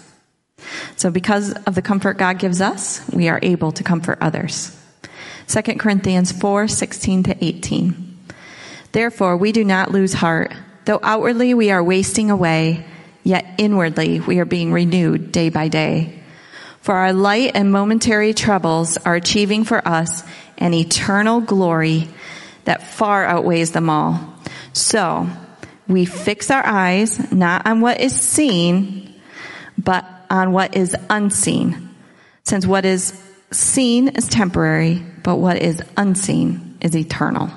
So 0.97 1.09
because 1.09 1.53
of 1.53 1.73
the 1.73 1.81
comfort 1.81 2.17
God 2.17 2.37
gives 2.37 2.59
us, 2.59 3.01
we 3.13 3.29
are 3.29 3.39
able 3.41 3.71
to 3.71 3.83
comfort 3.83 4.17
others. 4.19 4.77
2 5.47 5.61
Corinthians 5.75 6.33
4, 6.33 6.67
16 6.67 7.23
to 7.23 7.45
18. 7.45 8.17
Therefore, 8.91 9.37
we 9.37 9.53
do 9.53 9.63
not 9.63 9.91
lose 9.91 10.11
heart. 10.11 10.53
Though 10.83 10.99
outwardly 11.01 11.53
we 11.53 11.71
are 11.71 11.83
wasting 11.83 12.29
away, 12.29 12.85
yet 13.25 13.55
inwardly 13.57 14.21
we 14.21 14.39
are 14.39 14.45
being 14.45 14.71
renewed 14.71 15.33
day 15.33 15.49
by 15.49 15.67
day. 15.67 16.21
For 16.79 16.93
our 16.95 17.11
light 17.11 17.51
and 17.55 17.71
momentary 17.71 18.33
troubles 18.33 18.95
are 18.97 19.15
achieving 19.15 19.65
for 19.65 19.85
us 19.85 20.23
an 20.57 20.73
eternal 20.73 21.41
glory 21.41 22.07
that 22.63 22.87
far 22.87 23.25
outweighs 23.25 23.71
them 23.71 23.89
all. 23.89 24.33
So, 24.71 25.27
we 25.87 26.05
fix 26.05 26.49
our 26.49 26.65
eyes 26.65 27.31
not 27.31 27.65
on 27.65 27.81
what 27.81 27.99
is 27.99 28.13
seen, 28.15 29.13
but 29.77 30.05
on 30.29 30.51
what 30.51 30.75
is 30.75 30.95
unseen. 31.09 31.89
Since 32.43 32.65
what 32.65 32.85
is 32.85 33.19
seen 33.51 34.09
is 34.09 34.27
temporary, 34.27 35.03
but 35.23 35.37
what 35.37 35.57
is 35.57 35.81
unseen 35.97 36.77
is 36.81 36.95
eternal. 36.95 37.49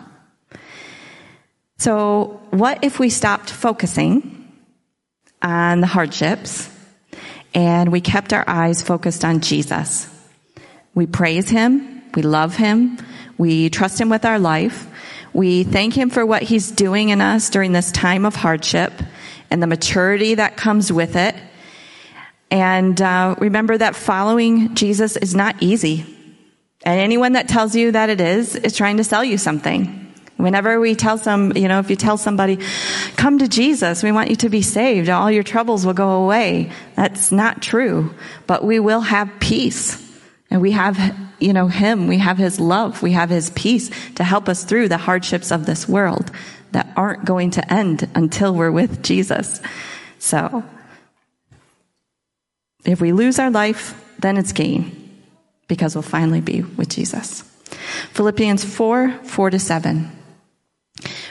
So, 1.78 2.40
what 2.50 2.82
if 2.82 2.98
we 2.98 3.10
stopped 3.10 3.50
focusing 3.50 4.37
on 5.42 5.80
the 5.80 5.86
hardships 5.86 6.68
and 7.54 7.90
we 7.90 8.00
kept 8.00 8.32
our 8.32 8.44
eyes 8.48 8.82
focused 8.82 9.24
on 9.24 9.40
Jesus? 9.40 10.08
We 10.94 11.06
praise 11.06 11.48
Him, 11.48 12.02
we 12.14 12.22
love 12.22 12.56
Him, 12.56 12.98
we 13.36 13.70
trust 13.70 14.00
Him 14.00 14.08
with 14.08 14.24
our 14.24 14.38
life, 14.38 14.86
we 15.32 15.64
thank 15.64 15.94
Him 15.94 16.10
for 16.10 16.24
what 16.24 16.42
He's 16.42 16.70
doing 16.70 17.10
in 17.10 17.20
us 17.20 17.50
during 17.50 17.72
this 17.72 17.92
time 17.92 18.24
of 18.24 18.34
hardship 18.34 18.92
and 19.50 19.62
the 19.62 19.66
maturity 19.66 20.34
that 20.34 20.56
comes 20.56 20.92
with 20.92 21.16
it. 21.16 21.34
And 22.50 23.00
uh, 23.00 23.36
remember 23.38 23.76
that 23.76 23.94
following 23.94 24.74
Jesus 24.74 25.16
is 25.16 25.34
not 25.34 25.62
easy. 25.62 26.06
And 26.84 27.00
anyone 27.00 27.32
that 27.32 27.48
tells 27.48 27.74
you 27.74 27.92
that 27.92 28.08
it 28.08 28.20
is, 28.20 28.56
is 28.56 28.76
trying 28.76 28.96
to 28.98 29.04
sell 29.04 29.24
you 29.24 29.36
something. 29.36 30.07
Whenever 30.38 30.78
we 30.78 30.94
tell 30.94 31.18
some, 31.18 31.56
you 31.56 31.66
know, 31.66 31.80
if 31.80 31.90
you 31.90 31.96
tell 31.96 32.16
somebody, 32.16 32.60
come 33.16 33.38
to 33.38 33.48
Jesus, 33.48 34.04
we 34.04 34.12
want 34.12 34.30
you 34.30 34.36
to 34.36 34.48
be 34.48 34.62
saved, 34.62 35.08
all 35.08 35.30
your 35.30 35.42
troubles 35.42 35.84
will 35.84 35.94
go 35.94 36.22
away. 36.22 36.70
That's 36.94 37.32
not 37.32 37.60
true. 37.60 38.14
But 38.46 38.62
we 38.62 38.78
will 38.78 39.00
have 39.00 39.40
peace. 39.40 40.00
And 40.48 40.62
we 40.62 40.70
have, 40.70 40.96
you 41.40 41.52
know, 41.52 41.66
Him, 41.66 42.06
we 42.06 42.18
have 42.18 42.38
His 42.38 42.60
love, 42.60 43.02
we 43.02 43.12
have 43.12 43.30
His 43.30 43.50
peace 43.50 43.90
to 44.14 44.22
help 44.22 44.48
us 44.48 44.62
through 44.62 44.88
the 44.88 44.96
hardships 44.96 45.50
of 45.50 45.66
this 45.66 45.88
world 45.88 46.30
that 46.70 46.88
aren't 46.96 47.24
going 47.24 47.50
to 47.50 47.72
end 47.72 48.08
until 48.14 48.54
we're 48.54 48.70
with 48.70 49.02
Jesus. 49.02 49.60
So, 50.20 50.62
if 52.84 53.00
we 53.00 53.10
lose 53.10 53.40
our 53.40 53.50
life, 53.50 54.00
then 54.20 54.36
it's 54.36 54.52
gain 54.52 54.94
because 55.66 55.96
we'll 55.96 56.02
finally 56.02 56.40
be 56.40 56.62
with 56.62 56.88
Jesus. 56.88 57.42
Philippians 58.12 58.64
4, 58.64 59.10
4 59.24 59.50
to 59.50 59.58
7. 59.58 60.12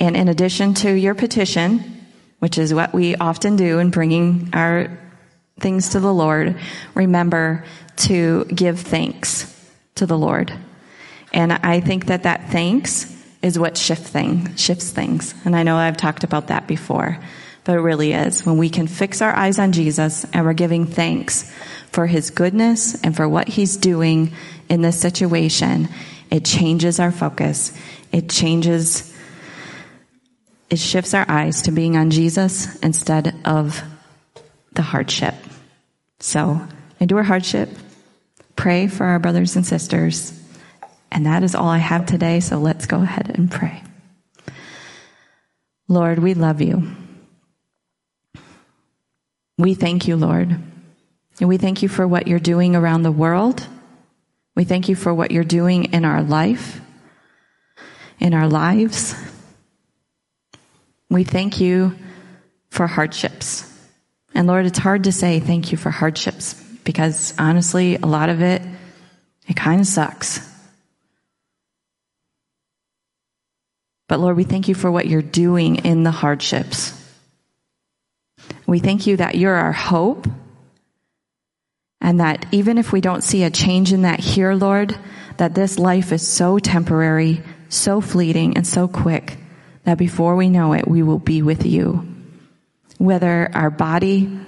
And 0.00 0.16
in 0.16 0.28
addition 0.28 0.74
to 0.74 0.92
your 0.92 1.14
petition, 1.14 2.06
which 2.40 2.58
is 2.58 2.74
what 2.74 2.92
we 2.92 3.14
often 3.14 3.56
do 3.56 3.78
in 3.78 3.90
bringing 3.90 4.50
our 4.52 4.98
things 5.60 5.90
to 5.90 6.00
the 6.00 6.12
Lord, 6.12 6.58
remember 6.94 7.64
to 7.96 8.46
give 8.46 8.80
thanks 8.80 9.46
to 9.96 10.06
the 10.06 10.18
Lord. 10.18 10.52
And 11.32 11.52
I 11.52 11.80
think 11.80 12.06
that 12.06 12.24
that 12.24 12.50
thanks 12.50 13.16
is 13.42 13.58
what 13.58 13.76
shift 13.76 14.06
thing, 14.06 14.56
shifts 14.56 14.90
things. 14.90 15.34
And 15.44 15.54
I 15.54 15.62
know 15.62 15.76
I've 15.76 15.96
talked 15.96 16.24
about 16.24 16.48
that 16.48 16.66
before 16.66 17.20
but 17.64 17.76
it 17.76 17.80
really 17.80 18.12
is. 18.12 18.44
When 18.44 18.56
we 18.56 18.70
can 18.70 18.86
fix 18.86 19.22
our 19.22 19.34
eyes 19.34 19.58
on 19.58 19.72
Jesus 19.72 20.24
and 20.32 20.44
we're 20.44 20.54
giving 20.54 20.86
thanks 20.86 21.50
for 21.92 22.06
his 22.06 22.30
goodness 22.30 23.00
and 23.02 23.14
for 23.14 23.28
what 23.28 23.48
he's 23.48 23.76
doing 23.76 24.32
in 24.68 24.82
this 24.82 25.00
situation, 25.00 25.88
it 26.30 26.44
changes 26.44 27.00
our 27.00 27.12
focus. 27.12 27.72
It 28.12 28.28
changes, 28.28 29.09
it 30.70 30.78
shifts 30.78 31.14
our 31.14 31.26
eyes 31.28 31.62
to 31.62 31.72
being 31.72 31.96
on 31.96 32.10
Jesus 32.10 32.78
instead 32.80 33.34
of 33.44 33.82
the 34.72 34.82
hardship. 34.82 35.34
So 36.20 36.60
endure 37.00 37.24
hardship, 37.24 37.68
pray 38.54 38.86
for 38.86 39.04
our 39.04 39.18
brothers 39.18 39.56
and 39.56 39.66
sisters. 39.66 40.32
And 41.10 41.26
that 41.26 41.42
is 41.42 41.56
all 41.56 41.68
I 41.68 41.78
have 41.78 42.06
today, 42.06 42.38
so 42.38 42.58
let's 42.58 42.86
go 42.86 43.02
ahead 43.02 43.32
and 43.34 43.50
pray. 43.50 43.82
Lord, 45.88 46.20
we 46.20 46.34
love 46.34 46.60
you. 46.60 46.88
We 49.58 49.74
thank 49.74 50.06
you, 50.06 50.16
Lord. 50.16 50.56
And 51.40 51.48
we 51.48 51.56
thank 51.56 51.82
you 51.82 51.88
for 51.88 52.06
what 52.06 52.28
you're 52.28 52.38
doing 52.38 52.76
around 52.76 53.02
the 53.02 53.10
world. 53.10 53.66
We 54.54 54.62
thank 54.64 54.88
you 54.88 54.94
for 54.94 55.12
what 55.12 55.32
you're 55.32 55.42
doing 55.42 55.86
in 55.86 56.04
our 56.04 56.22
life, 56.22 56.80
in 58.20 58.34
our 58.34 58.46
lives. 58.46 59.16
We 61.10 61.24
thank 61.24 61.60
you 61.60 61.96
for 62.70 62.86
hardships, 62.86 63.66
And 64.32 64.46
Lord, 64.46 64.64
it's 64.64 64.78
hard 64.78 65.04
to 65.04 65.12
say 65.12 65.40
thank 65.40 65.72
you 65.72 65.76
for 65.76 65.90
hardships 65.90 66.54
because 66.84 67.34
honestly, 67.36 67.96
a 67.96 68.06
lot 68.06 68.28
of 68.28 68.42
it, 68.42 68.62
it 69.48 69.56
kind 69.56 69.80
of 69.80 69.88
sucks. 69.88 70.38
But 74.08 74.20
Lord, 74.20 74.36
we 74.36 74.44
thank 74.44 74.68
you 74.68 74.76
for 74.76 74.88
what 74.88 75.08
you're 75.08 75.20
doing 75.20 75.84
in 75.84 76.04
the 76.04 76.12
hardships. 76.12 76.96
We 78.68 78.78
thank 78.78 79.08
you 79.08 79.16
that 79.16 79.34
you're 79.34 79.54
our 79.54 79.72
hope 79.72 80.28
and 82.00 82.20
that 82.20 82.46
even 82.52 82.78
if 82.78 82.92
we 82.92 83.00
don't 83.00 83.24
see 83.24 83.42
a 83.42 83.50
change 83.50 83.92
in 83.92 84.02
that 84.02 84.20
here, 84.20 84.54
Lord, 84.54 84.96
that 85.38 85.56
this 85.56 85.76
life 85.76 86.12
is 86.12 86.26
so 86.26 86.60
temporary, 86.60 87.42
so 87.68 88.00
fleeting, 88.00 88.56
and 88.56 88.64
so 88.64 88.86
quick 88.86 89.39
that 89.84 89.98
before 89.98 90.36
we 90.36 90.48
know 90.48 90.72
it, 90.72 90.86
we 90.86 91.02
will 91.02 91.18
be 91.18 91.42
with 91.42 91.64
you. 91.64 92.06
Whether 92.98 93.50
our 93.54 93.70
body 93.70 94.38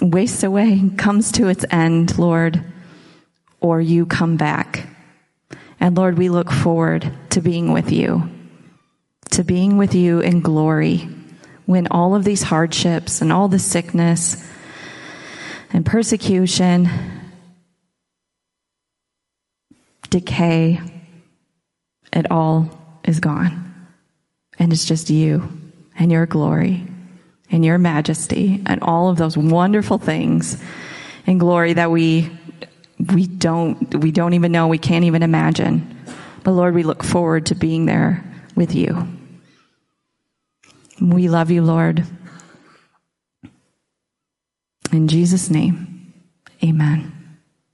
wastes 0.00 0.42
away, 0.42 0.90
comes 0.96 1.32
to 1.32 1.48
its 1.48 1.64
end, 1.70 2.18
Lord, 2.18 2.62
or 3.60 3.80
you 3.80 4.06
come 4.06 4.36
back. 4.36 4.86
And 5.80 5.96
Lord, 5.96 6.18
we 6.18 6.28
look 6.28 6.50
forward 6.50 7.12
to 7.30 7.40
being 7.40 7.72
with 7.72 7.90
you, 7.90 8.28
to 9.30 9.44
being 9.44 9.76
with 9.76 9.94
you 9.94 10.20
in 10.20 10.40
glory 10.40 11.08
when 11.66 11.86
all 11.90 12.14
of 12.14 12.24
these 12.24 12.42
hardships 12.42 13.20
and 13.20 13.32
all 13.32 13.48
the 13.48 13.58
sickness 13.58 14.42
and 15.70 15.84
persecution, 15.84 16.88
decay, 20.08 20.80
it 22.12 22.30
all 22.30 22.70
is 23.04 23.20
gone. 23.20 23.67
And 24.58 24.72
it's 24.72 24.84
just 24.84 25.10
you 25.10 25.48
and 25.98 26.10
your 26.10 26.26
glory 26.26 26.86
and 27.50 27.64
your 27.64 27.78
majesty 27.78 28.62
and 28.66 28.82
all 28.82 29.08
of 29.08 29.16
those 29.16 29.36
wonderful 29.36 29.98
things 29.98 30.62
and 31.26 31.38
glory 31.40 31.74
that 31.74 31.90
we 31.90 32.30
we 33.14 33.26
don't 33.26 33.94
we 34.02 34.10
don't 34.10 34.34
even 34.34 34.50
know 34.50 34.66
we 34.66 34.78
can't 34.78 35.04
even 35.04 35.22
imagine. 35.22 35.96
But 36.42 36.52
lord 36.52 36.74
we 36.74 36.82
look 36.82 37.02
forward 37.02 37.46
to 37.46 37.54
being 37.54 37.86
there 37.86 38.24
with 38.56 38.74
you. 38.74 39.06
We 41.00 41.28
love 41.28 41.50
you 41.50 41.62
lord. 41.62 42.04
In 44.90 45.06
jesus 45.06 45.50
name 45.50 46.12
amen 46.64 47.17